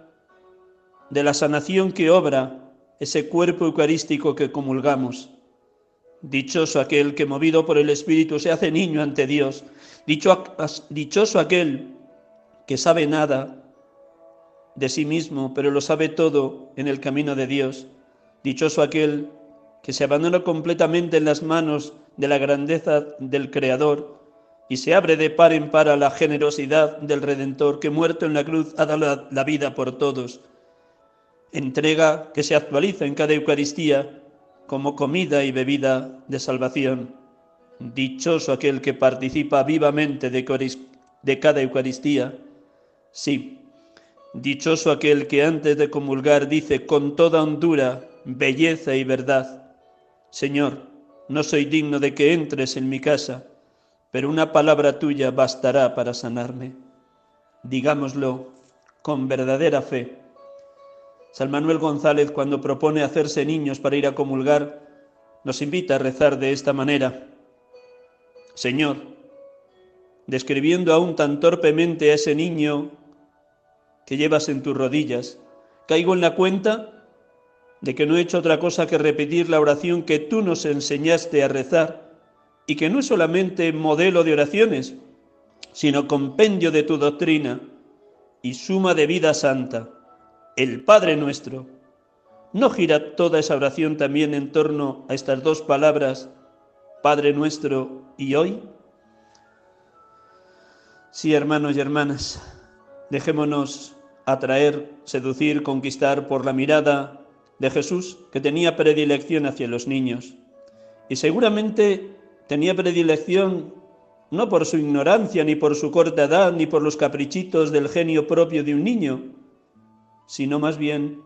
de 1.09 1.23
la 1.23 1.33
sanación 1.33 1.91
que 1.91 2.09
obra 2.09 2.71
ese 2.99 3.29
cuerpo 3.29 3.65
eucarístico 3.65 4.35
que 4.35 4.51
comulgamos. 4.51 5.31
Dichoso 6.21 6.79
aquel 6.81 7.15
que 7.15 7.25
movido 7.25 7.65
por 7.65 7.77
el 7.77 7.89
Espíritu 7.89 8.39
se 8.39 8.51
hace 8.51 8.71
niño 8.71 9.01
ante 9.01 9.25
Dios. 9.25 9.63
dichoso 10.05 11.39
aquel 11.39 11.95
que 12.67 12.77
sabe 12.77 13.07
nada 13.07 13.63
de 14.75 14.89
sí 14.89 15.05
mismo, 15.05 15.53
pero 15.53 15.71
lo 15.71 15.81
sabe 15.81 16.09
todo 16.09 16.71
en 16.75 16.87
el 16.87 16.99
camino 16.99 17.35
de 17.35 17.47
Dios. 17.47 17.87
Dichoso 18.43 18.81
aquel 18.81 19.29
que 19.81 19.93
se 19.93 20.03
abandona 20.03 20.43
completamente 20.43 21.17
en 21.17 21.25
las 21.25 21.41
manos 21.41 21.93
de 22.17 22.27
la 22.27 22.37
grandeza 22.37 23.05
del 23.19 23.49
Creador 23.49 24.18
y 24.69 24.77
se 24.77 24.95
abre 24.95 25.17
de 25.17 25.29
par 25.29 25.51
en 25.51 25.69
par 25.71 25.89
a 25.89 25.97
la 25.97 26.11
generosidad 26.11 26.97
del 26.99 27.21
Redentor 27.21 27.79
que 27.79 27.89
muerto 27.89 28.25
en 28.25 28.33
la 28.33 28.45
cruz 28.45 28.73
ha 28.77 28.85
dado 28.85 29.27
la 29.29 29.43
vida 29.43 29.75
por 29.75 29.97
todos 29.97 30.41
entrega 31.51 32.31
que 32.33 32.43
se 32.43 32.55
actualiza 32.55 33.05
en 33.05 33.15
cada 33.15 33.33
Eucaristía 33.33 34.21
como 34.67 34.95
comida 34.95 35.43
y 35.43 35.51
bebida 35.51 36.19
de 36.27 36.39
salvación. 36.39 37.15
Dichoso 37.79 38.51
aquel 38.51 38.81
que 38.81 38.93
participa 38.93 39.63
vivamente 39.63 40.29
de, 40.29 41.39
cada 41.39 41.61
Eucaristía. 41.61 42.37
Sí, 43.11 43.59
dichoso 44.33 44.91
aquel 44.91 45.27
que 45.27 45.43
antes 45.43 45.77
de 45.77 45.89
comulgar 45.89 46.47
dice 46.47 46.85
con 46.85 47.15
toda 47.15 47.41
hondura, 47.41 48.07
belleza 48.25 48.95
y 48.95 49.03
verdad, 49.03 49.73
Señor, 50.29 50.83
no 51.29 51.41
soy 51.41 51.65
digno 51.65 51.99
de 51.99 52.13
que 52.13 52.33
entres 52.33 52.77
en 52.77 52.89
mi 52.89 52.99
casa, 52.99 53.45
pero 54.11 54.29
una 54.29 54.51
palabra 54.51 54.99
tuya 54.99 55.31
bastará 55.31 55.95
para 55.95 56.13
sanarme. 56.13 56.73
Digámoslo 57.63 58.47
con 59.01 59.27
verdadera 59.27 59.81
fe 59.81 60.19
San 61.31 61.51
Manuel 61.51 61.77
González, 61.77 62.31
cuando 62.31 62.59
propone 62.59 63.03
hacerse 63.03 63.45
niños 63.45 63.79
para 63.79 63.95
ir 63.95 64.07
a 64.07 64.15
comulgar, 64.15 64.81
nos 65.43 65.61
invita 65.61 65.95
a 65.95 65.99
rezar 65.99 66.39
de 66.39 66.51
esta 66.51 66.73
manera. 66.73 67.27
Señor, 68.55 68.97
describiendo 70.25 70.91
aún 70.93 71.15
tan 71.15 71.39
torpemente 71.39 72.11
a 72.11 72.15
ese 72.15 72.33
niño 72.33 72.91
que 74.05 74.17
llevas 74.17 74.49
en 74.49 74.63
tus 74.63 74.75
rodillas, 74.75 75.37
caigo 75.87 76.13
en 76.13 76.21
la 76.21 76.35
cuenta 76.35 77.05
de 77.81 77.95
que 77.95 78.05
no 78.05 78.17
he 78.17 78.21
hecho 78.21 78.39
otra 78.39 78.59
cosa 78.59 78.87
que 78.87 78.97
repetir 78.97 79.49
la 79.49 79.59
oración 79.59 80.03
que 80.03 80.19
tú 80.19 80.41
nos 80.41 80.65
enseñaste 80.65 81.43
a 81.43 81.47
rezar 81.47 82.08
y 82.69 82.75
que 82.75 82.87
no 82.87 82.99
es 82.99 83.07
solamente 83.07 83.73
modelo 83.73 84.23
de 84.23 84.33
oraciones, 84.33 84.93
sino 85.71 86.07
compendio 86.07 86.69
de 86.69 86.83
tu 86.83 86.99
doctrina 86.99 87.59
y 88.43 88.53
suma 88.53 88.93
de 88.93 89.07
vida 89.07 89.33
santa 89.33 89.89
el 90.55 90.83
Padre 90.83 91.17
nuestro. 91.17 91.65
¿No 92.53 92.69
gira 92.69 93.15
toda 93.15 93.39
esa 93.39 93.55
oración 93.55 93.97
también 93.97 94.35
en 94.35 94.51
torno 94.51 95.07
a 95.09 95.15
estas 95.15 95.41
dos 95.41 95.63
palabras, 95.63 96.29
Padre 97.01 97.33
nuestro 97.33 98.03
y 98.19 98.35
hoy? 98.35 98.61
Sí, 101.09 101.33
hermanos 101.33 101.75
y 101.75 101.79
hermanas, 101.79 102.39
dejémonos 103.09 103.95
atraer, 104.27 104.93
seducir, 105.05 105.63
conquistar 105.63 106.27
por 106.27 106.45
la 106.45 106.53
mirada 106.53 107.19
de 107.57 107.71
Jesús, 107.71 108.19
que 108.31 108.39
tenía 108.39 108.75
predilección 108.75 109.47
hacia 109.47 109.67
los 109.67 109.87
niños. 109.87 110.35
Y 111.09 111.15
seguramente 111.15 112.18
tenía 112.49 112.75
predilección 112.75 113.75
no 114.31 114.49
por 114.49 114.65
su 114.65 114.77
ignorancia, 114.77 115.43
ni 115.43 115.55
por 115.55 115.75
su 115.75 115.91
corta 115.91 116.23
edad, 116.23 116.51
ni 116.51 116.65
por 116.65 116.81
los 116.81 116.97
caprichitos 116.97 117.71
del 117.71 117.87
genio 117.89 118.25
propio 118.25 118.63
de 118.63 118.73
un 118.73 118.83
niño, 118.83 119.21
sino 120.25 120.59
más 120.59 120.79
bien 120.79 121.21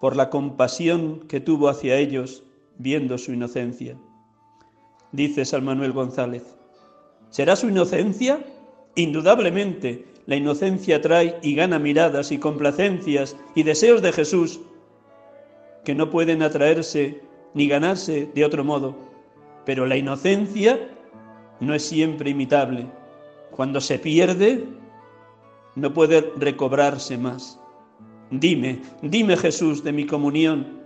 por 0.00 0.16
la 0.16 0.30
compasión 0.30 1.20
que 1.28 1.38
tuvo 1.40 1.68
hacia 1.68 1.96
ellos 1.96 2.44
viendo 2.78 3.18
su 3.18 3.32
inocencia. 3.34 3.98
Dice 5.12 5.44
San 5.44 5.64
Manuel 5.64 5.92
González, 5.92 6.44
¿será 7.28 7.54
su 7.54 7.68
inocencia? 7.68 8.42
Indudablemente, 8.94 10.06
la 10.24 10.36
inocencia 10.36 11.02
trae 11.02 11.38
y 11.42 11.54
gana 11.54 11.78
miradas 11.78 12.32
y 12.32 12.38
complacencias 12.38 13.36
y 13.54 13.64
deseos 13.64 14.00
de 14.00 14.12
Jesús 14.12 14.60
que 15.84 15.94
no 15.94 16.08
pueden 16.08 16.42
atraerse 16.42 17.20
ni 17.52 17.68
ganarse 17.68 18.30
de 18.34 18.44
otro 18.46 18.64
modo. 18.64 19.13
Pero 19.64 19.86
la 19.86 19.96
inocencia 19.96 20.78
no 21.60 21.74
es 21.74 21.84
siempre 21.84 22.30
imitable. 22.30 22.86
Cuando 23.50 23.80
se 23.80 23.98
pierde, 23.98 24.64
no 25.76 25.92
puede 25.92 26.32
recobrarse 26.36 27.16
más. 27.18 27.58
Dime, 28.30 28.80
dime 29.02 29.36
Jesús 29.36 29.84
de 29.84 29.92
mi 29.92 30.06
comunión, 30.06 30.80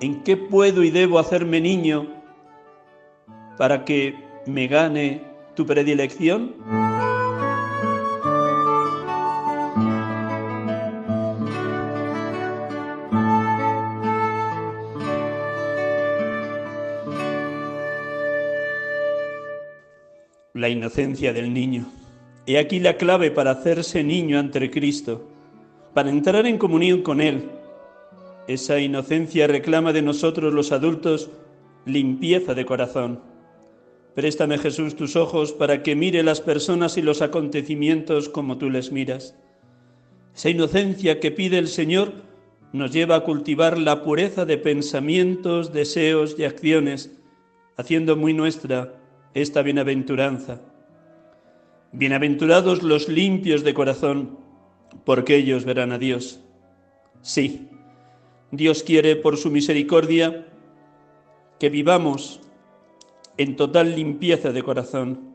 ¿en 0.00 0.22
qué 0.22 0.36
puedo 0.36 0.82
y 0.82 0.90
debo 0.90 1.18
hacerme 1.18 1.60
niño 1.60 2.08
para 3.56 3.84
que 3.84 4.16
me 4.46 4.66
gane 4.66 5.22
tu 5.54 5.66
predilección? 5.66 6.54
La 20.62 20.68
inocencia 20.68 21.32
del 21.32 21.52
niño. 21.52 21.86
He 22.46 22.56
aquí 22.56 22.78
la 22.78 22.96
clave 22.96 23.32
para 23.32 23.50
hacerse 23.50 24.04
niño 24.04 24.38
ante 24.38 24.70
Cristo, 24.70 25.28
para 25.92 26.08
entrar 26.08 26.46
en 26.46 26.56
comunión 26.56 27.02
con 27.02 27.20
Él. 27.20 27.50
Esa 28.46 28.78
inocencia 28.78 29.48
reclama 29.48 29.92
de 29.92 30.02
nosotros 30.02 30.54
los 30.54 30.70
adultos 30.70 31.30
limpieza 31.84 32.54
de 32.54 32.64
corazón. 32.64 33.20
Préstame 34.14 34.56
Jesús 34.56 34.94
tus 34.94 35.16
ojos 35.16 35.50
para 35.50 35.82
que 35.82 35.96
mire 35.96 36.22
las 36.22 36.40
personas 36.40 36.96
y 36.96 37.02
los 37.02 37.22
acontecimientos 37.22 38.28
como 38.28 38.56
tú 38.56 38.70
les 38.70 38.92
miras. 38.92 39.34
Esa 40.32 40.50
inocencia 40.50 41.18
que 41.18 41.32
pide 41.32 41.58
el 41.58 41.66
Señor 41.66 42.12
nos 42.72 42.92
lleva 42.92 43.16
a 43.16 43.24
cultivar 43.24 43.78
la 43.78 44.04
pureza 44.04 44.44
de 44.44 44.58
pensamientos, 44.58 45.72
deseos 45.72 46.36
y 46.38 46.44
acciones, 46.44 47.10
haciendo 47.76 48.14
muy 48.14 48.32
nuestra 48.32 49.01
esta 49.34 49.62
bienaventuranza. 49.62 50.60
Bienaventurados 51.92 52.82
los 52.82 53.08
limpios 53.08 53.64
de 53.64 53.74
corazón, 53.74 54.38
porque 55.04 55.36
ellos 55.36 55.64
verán 55.64 55.92
a 55.92 55.98
Dios. 55.98 56.40
Sí, 57.22 57.68
Dios 58.50 58.82
quiere 58.82 59.16
por 59.16 59.36
su 59.38 59.50
misericordia 59.50 60.46
que 61.58 61.70
vivamos 61.70 62.40
en 63.38 63.56
total 63.56 63.96
limpieza 63.96 64.52
de 64.52 64.62
corazón. 64.62 65.34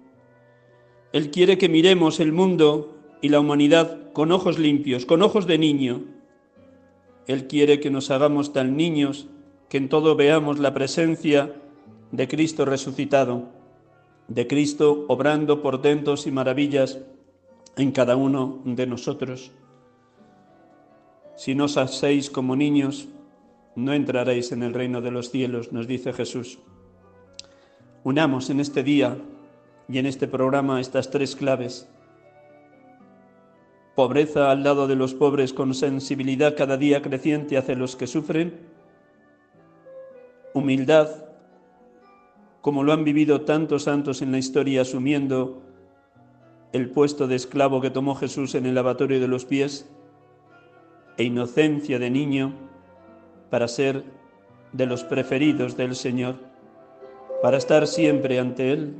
Él 1.11 1.31
quiere 1.31 1.57
que 1.57 1.69
miremos 1.69 2.19
el 2.19 2.31
mundo 2.31 2.95
y 3.21 3.29
la 3.29 3.39
humanidad 3.39 4.11
con 4.13 4.31
ojos 4.31 4.59
limpios, 4.59 5.05
con 5.05 5.23
ojos 5.23 5.47
de 5.47 5.57
niño. 5.57 6.03
Él 7.25 7.47
quiere 7.47 7.79
que 7.79 7.89
nos 7.89 8.11
hagamos 8.11 8.53
tan 8.53 8.77
niños 8.77 9.27
que 9.69 9.77
en 9.77 9.89
todo 9.89 10.15
veamos 10.15 10.59
la 10.59 10.73
presencia 10.73 11.55
de 12.11 12.27
Cristo 12.27 12.65
resucitado, 12.65 13.56
de 14.27 14.47
Cristo 14.47 15.05
obrando 15.07 15.61
portentos 15.61 16.27
y 16.27 16.31
maravillas 16.31 16.99
en 17.77 17.91
cada 17.91 18.15
uno 18.15 18.61
de 18.65 18.87
nosotros. 18.87 19.51
Si 21.35 21.55
no 21.55 21.65
os 21.65 21.77
hacéis 21.77 22.29
como 22.29 22.55
niños, 22.55 23.07
no 23.75 23.93
entraréis 23.93 24.51
en 24.51 24.63
el 24.63 24.73
reino 24.73 25.01
de 25.01 25.11
los 25.11 25.29
cielos, 25.29 25.71
nos 25.71 25.87
dice 25.87 26.11
Jesús. 26.11 26.59
Unamos 28.03 28.49
en 28.49 28.59
este 28.59 28.83
día 28.83 29.17
y 29.87 29.99
en 29.99 30.07
este 30.07 30.27
programa 30.27 30.81
estas 30.81 31.11
tres 31.11 31.35
claves. 31.35 31.87
Pobreza 33.95 34.51
al 34.51 34.63
lado 34.63 34.87
de 34.87 34.95
los 34.95 35.13
pobres 35.13 35.53
con 35.53 35.73
sensibilidad 35.73 36.55
cada 36.55 36.77
día 36.77 37.01
creciente 37.01 37.57
hacia 37.57 37.75
los 37.75 37.95
que 37.95 38.07
sufren. 38.07 38.67
Humildad, 40.53 41.26
como 42.67 42.83
lo 42.83 42.91
han 42.91 43.05
vivido 43.05 43.43
tantos 43.43 43.83
santos 43.83 44.21
en 44.21 44.33
la 44.33 44.39
historia 44.39 44.81
asumiendo 44.81 45.61
el 46.73 46.89
puesto 46.89 47.25
de 47.25 47.37
esclavo 47.37 47.79
que 47.79 47.91
tomó 47.91 48.13
Jesús 48.13 48.55
en 48.55 48.65
el 48.65 48.75
lavatorio 48.75 49.21
de 49.21 49.27
los 49.29 49.45
pies. 49.45 49.89
E 51.15 51.23
inocencia 51.23 51.97
de 51.97 52.09
niño 52.09 52.51
para 53.49 53.69
ser 53.69 54.03
de 54.73 54.85
los 54.85 55.05
preferidos 55.05 55.77
del 55.77 55.95
Señor 55.95 56.35
para 57.41 57.55
estar 57.55 57.87
siempre 57.87 58.37
ante 58.37 58.73
Él 58.73 58.95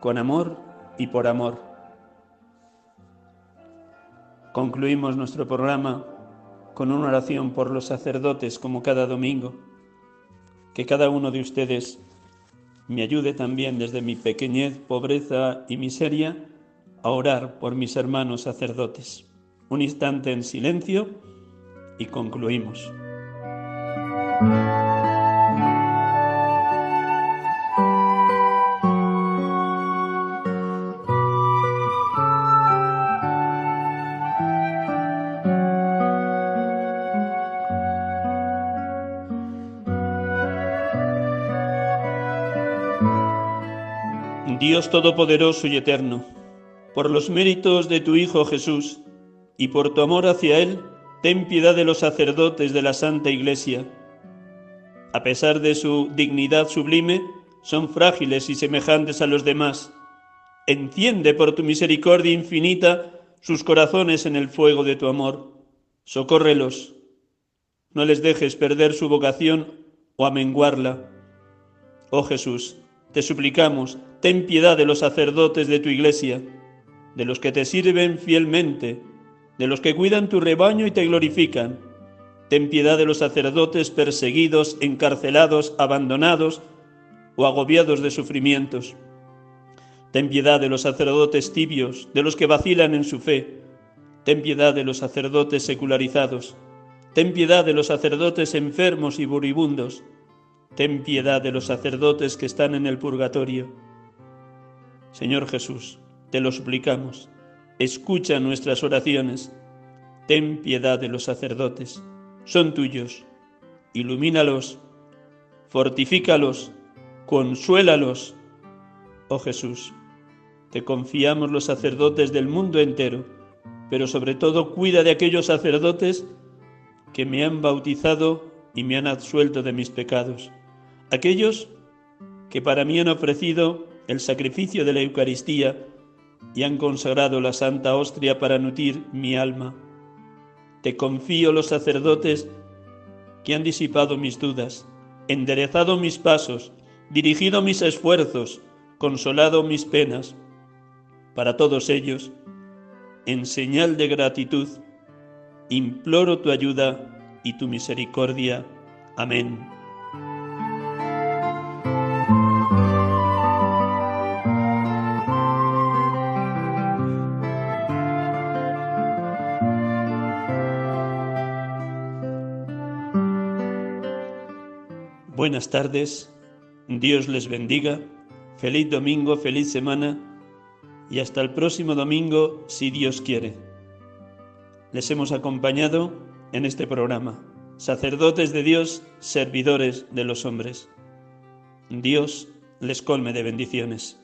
con 0.00 0.18
amor 0.18 0.58
y 0.98 1.06
por 1.06 1.26
amor. 1.26 1.62
Concluimos 4.52 5.16
nuestro 5.16 5.48
programa 5.48 6.04
con 6.74 6.92
una 6.92 7.08
oración 7.08 7.52
por 7.52 7.70
los 7.70 7.86
sacerdotes 7.86 8.58
como 8.58 8.82
cada 8.82 9.06
domingo. 9.06 9.54
Que 10.74 10.84
cada 10.84 11.08
uno 11.08 11.30
de 11.30 11.40
ustedes 11.40 12.03
me 12.88 13.02
ayude 13.02 13.32
también 13.32 13.78
desde 13.78 14.02
mi 14.02 14.16
pequeñez, 14.16 14.78
pobreza 14.78 15.64
y 15.68 15.76
miseria 15.76 16.36
a 17.02 17.10
orar 17.10 17.58
por 17.58 17.74
mis 17.74 17.96
hermanos 17.96 18.42
sacerdotes. 18.42 19.26
Un 19.68 19.82
instante 19.82 20.32
en 20.32 20.42
silencio 20.42 21.08
y 21.98 22.06
concluimos. 22.06 22.92
Dios 44.74 44.90
Todopoderoso 44.90 45.68
y 45.68 45.76
Eterno, 45.76 46.24
por 46.96 47.08
los 47.08 47.30
méritos 47.30 47.88
de 47.88 48.00
tu 48.00 48.16
Hijo 48.16 48.44
Jesús 48.44 48.98
y 49.56 49.68
por 49.68 49.94
tu 49.94 50.00
amor 50.00 50.26
hacia 50.26 50.58
Él, 50.58 50.80
ten 51.22 51.46
piedad 51.46 51.76
de 51.76 51.84
los 51.84 51.98
sacerdotes 51.98 52.72
de 52.72 52.82
la 52.82 52.92
Santa 52.92 53.30
Iglesia. 53.30 53.86
A 55.12 55.22
pesar 55.22 55.60
de 55.60 55.76
su 55.76 56.10
dignidad 56.16 56.66
sublime, 56.66 57.22
son 57.62 57.88
frágiles 57.88 58.50
y 58.50 58.56
semejantes 58.56 59.22
a 59.22 59.28
los 59.28 59.44
demás. 59.44 59.92
Enciende 60.66 61.34
por 61.34 61.54
tu 61.54 61.62
misericordia 61.62 62.32
infinita 62.32 63.12
sus 63.42 63.62
corazones 63.62 64.26
en 64.26 64.34
el 64.34 64.48
fuego 64.48 64.82
de 64.82 64.96
tu 64.96 65.06
amor. 65.06 65.52
Socórrelos. 66.02 66.96
No 67.92 68.04
les 68.04 68.22
dejes 68.22 68.56
perder 68.56 68.92
su 68.92 69.08
vocación 69.08 69.72
o 70.16 70.26
amenguarla. 70.26 70.98
Oh 72.10 72.24
Jesús, 72.24 72.78
te 73.14 73.22
suplicamos, 73.22 73.96
ten 74.20 74.44
piedad 74.44 74.76
de 74.76 74.84
los 74.84 74.98
sacerdotes 74.98 75.68
de 75.68 75.78
tu 75.78 75.88
iglesia, 75.88 76.42
de 77.14 77.24
los 77.24 77.38
que 77.38 77.52
te 77.52 77.64
sirven 77.64 78.18
fielmente, 78.18 79.00
de 79.56 79.68
los 79.68 79.80
que 79.80 79.94
cuidan 79.94 80.28
tu 80.28 80.40
rebaño 80.40 80.84
y 80.84 80.90
te 80.90 81.06
glorifican. 81.06 81.78
Ten 82.50 82.68
piedad 82.68 82.98
de 82.98 83.04
los 83.04 83.18
sacerdotes 83.18 83.92
perseguidos, 83.92 84.76
encarcelados, 84.80 85.76
abandonados 85.78 86.60
o 87.36 87.46
agobiados 87.46 88.02
de 88.02 88.10
sufrimientos. 88.10 88.96
Ten 90.10 90.28
piedad 90.28 90.60
de 90.60 90.68
los 90.68 90.82
sacerdotes 90.82 91.52
tibios, 91.52 92.08
de 92.14 92.22
los 92.24 92.34
que 92.34 92.46
vacilan 92.46 92.96
en 92.96 93.04
su 93.04 93.20
fe. 93.20 93.60
Ten 94.24 94.42
piedad 94.42 94.74
de 94.74 94.82
los 94.82 94.98
sacerdotes 94.98 95.62
secularizados. 95.62 96.56
Ten 97.14 97.32
piedad 97.32 97.64
de 97.64 97.74
los 97.74 97.86
sacerdotes 97.86 98.56
enfermos 98.56 99.20
y 99.20 99.24
buribundos 99.24 100.02
ten 100.76 101.04
piedad 101.04 101.40
de 101.40 101.52
los 101.52 101.66
sacerdotes 101.66 102.36
que 102.36 102.46
están 102.46 102.74
en 102.74 102.86
el 102.86 102.98
purgatorio. 102.98 103.72
Señor 105.12 105.46
Jesús, 105.46 106.00
te 106.30 106.40
lo 106.40 106.50
suplicamos, 106.50 107.30
escucha 107.78 108.40
nuestras 108.40 108.82
oraciones, 108.82 109.54
ten 110.26 110.60
piedad 110.62 110.98
de 110.98 111.08
los 111.08 111.24
sacerdotes, 111.24 112.02
son 112.44 112.74
tuyos, 112.74 113.24
ilumínalos, 113.92 114.80
fortifícalos, 115.68 116.72
consuélalos. 117.26 118.36
Oh 119.28 119.38
Jesús, 119.38 119.94
te 120.70 120.82
confiamos 120.82 121.52
los 121.52 121.64
sacerdotes 121.64 122.32
del 122.32 122.48
mundo 122.48 122.80
entero, 122.80 123.24
pero 123.90 124.08
sobre 124.08 124.34
todo 124.34 124.72
cuida 124.72 125.04
de 125.04 125.12
aquellos 125.12 125.46
sacerdotes 125.46 126.26
que 127.12 127.24
me 127.24 127.44
han 127.44 127.62
bautizado 127.62 128.50
y 128.74 128.82
me 128.82 128.96
han 128.96 129.06
absuelto 129.06 129.62
de 129.62 129.72
mis 129.72 129.90
pecados 129.90 130.50
aquellos 131.14 131.68
que 132.50 132.62
para 132.62 132.84
mí 132.84 133.00
han 133.00 133.08
ofrecido 133.08 133.86
el 134.06 134.20
sacrificio 134.20 134.84
de 134.84 134.92
la 134.92 135.00
Eucaristía 135.00 135.76
y 136.54 136.62
han 136.62 136.76
consagrado 136.76 137.40
la 137.40 137.52
Santa 137.52 137.96
Hostia 137.96 138.38
para 138.38 138.58
nutrir 138.58 139.04
mi 139.12 139.36
alma. 139.36 139.74
Te 140.82 140.96
confío 140.96 141.52
los 141.52 141.66
sacerdotes 141.66 142.48
que 143.44 143.54
han 143.54 143.64
disipado 143.64 144.16
mis 144.16 144.38
dudas, 144.38 144.86
enderezado 145.28 145.98
mis 145.98 146.18
pasos, 146.18 146.72
dirigido 147.10 147.62
mis 147.62 147.82
esfuerzos, 147.82 148.60
consolado 148.98 149.62
mis 149.62 149.84
penas. 149.84 150.36
Para 151.34 151.56
todos 151.56 151.88
ellos, 151.88 152.32
en 153.26 153.46
señal 153.46 153.96
de 153.96 154.08
gratitud, 154.08 154.68
imploro 155.70 156.38
tu 156.38 156.50
ayuda 156.50 157.40
y 157.42 157.56
tu 157.56 157.66
misericordia. 157.66 158.64
Amén. 159.16 159.73
Buenas 175.44 175.68
tardes, 175.68 176.32
Dios 176.88 177.28
les 177.28 177.48
bendiga, 177.48 178.00
feliz 178.56 178.88
domingo, 178.88 179.36
feliz 179.36 179.70
semana 179.70 180.18
y 181.10 181.18
hasta 181.18 181.42
el 181.42 181.52
próximo 181.52 181.94
domingo 181.94 182.64
si 182.66 182.90
Dios 182.90 183.20
quiere. 183.20 183.54
Les 184.92 185.10
hemos 185.10 185.32
acompañado 185.32 186.14
en 186.52 186.64
este 186.64 186.86
programa, 186.86 187.44
sacerdotes 187.76 188.54
de 188.54 188.62
Dios, 188.62 189.02
servidores 189.18 190.06
de 190.12 190.24
los 190.24 190.46
hombres. 190.46 190.88
Dios 191.90 192.48
les 192.80 193.02
colme 193.02 193.34
de 193.34 193.42
bendiciones. 193.42 194.23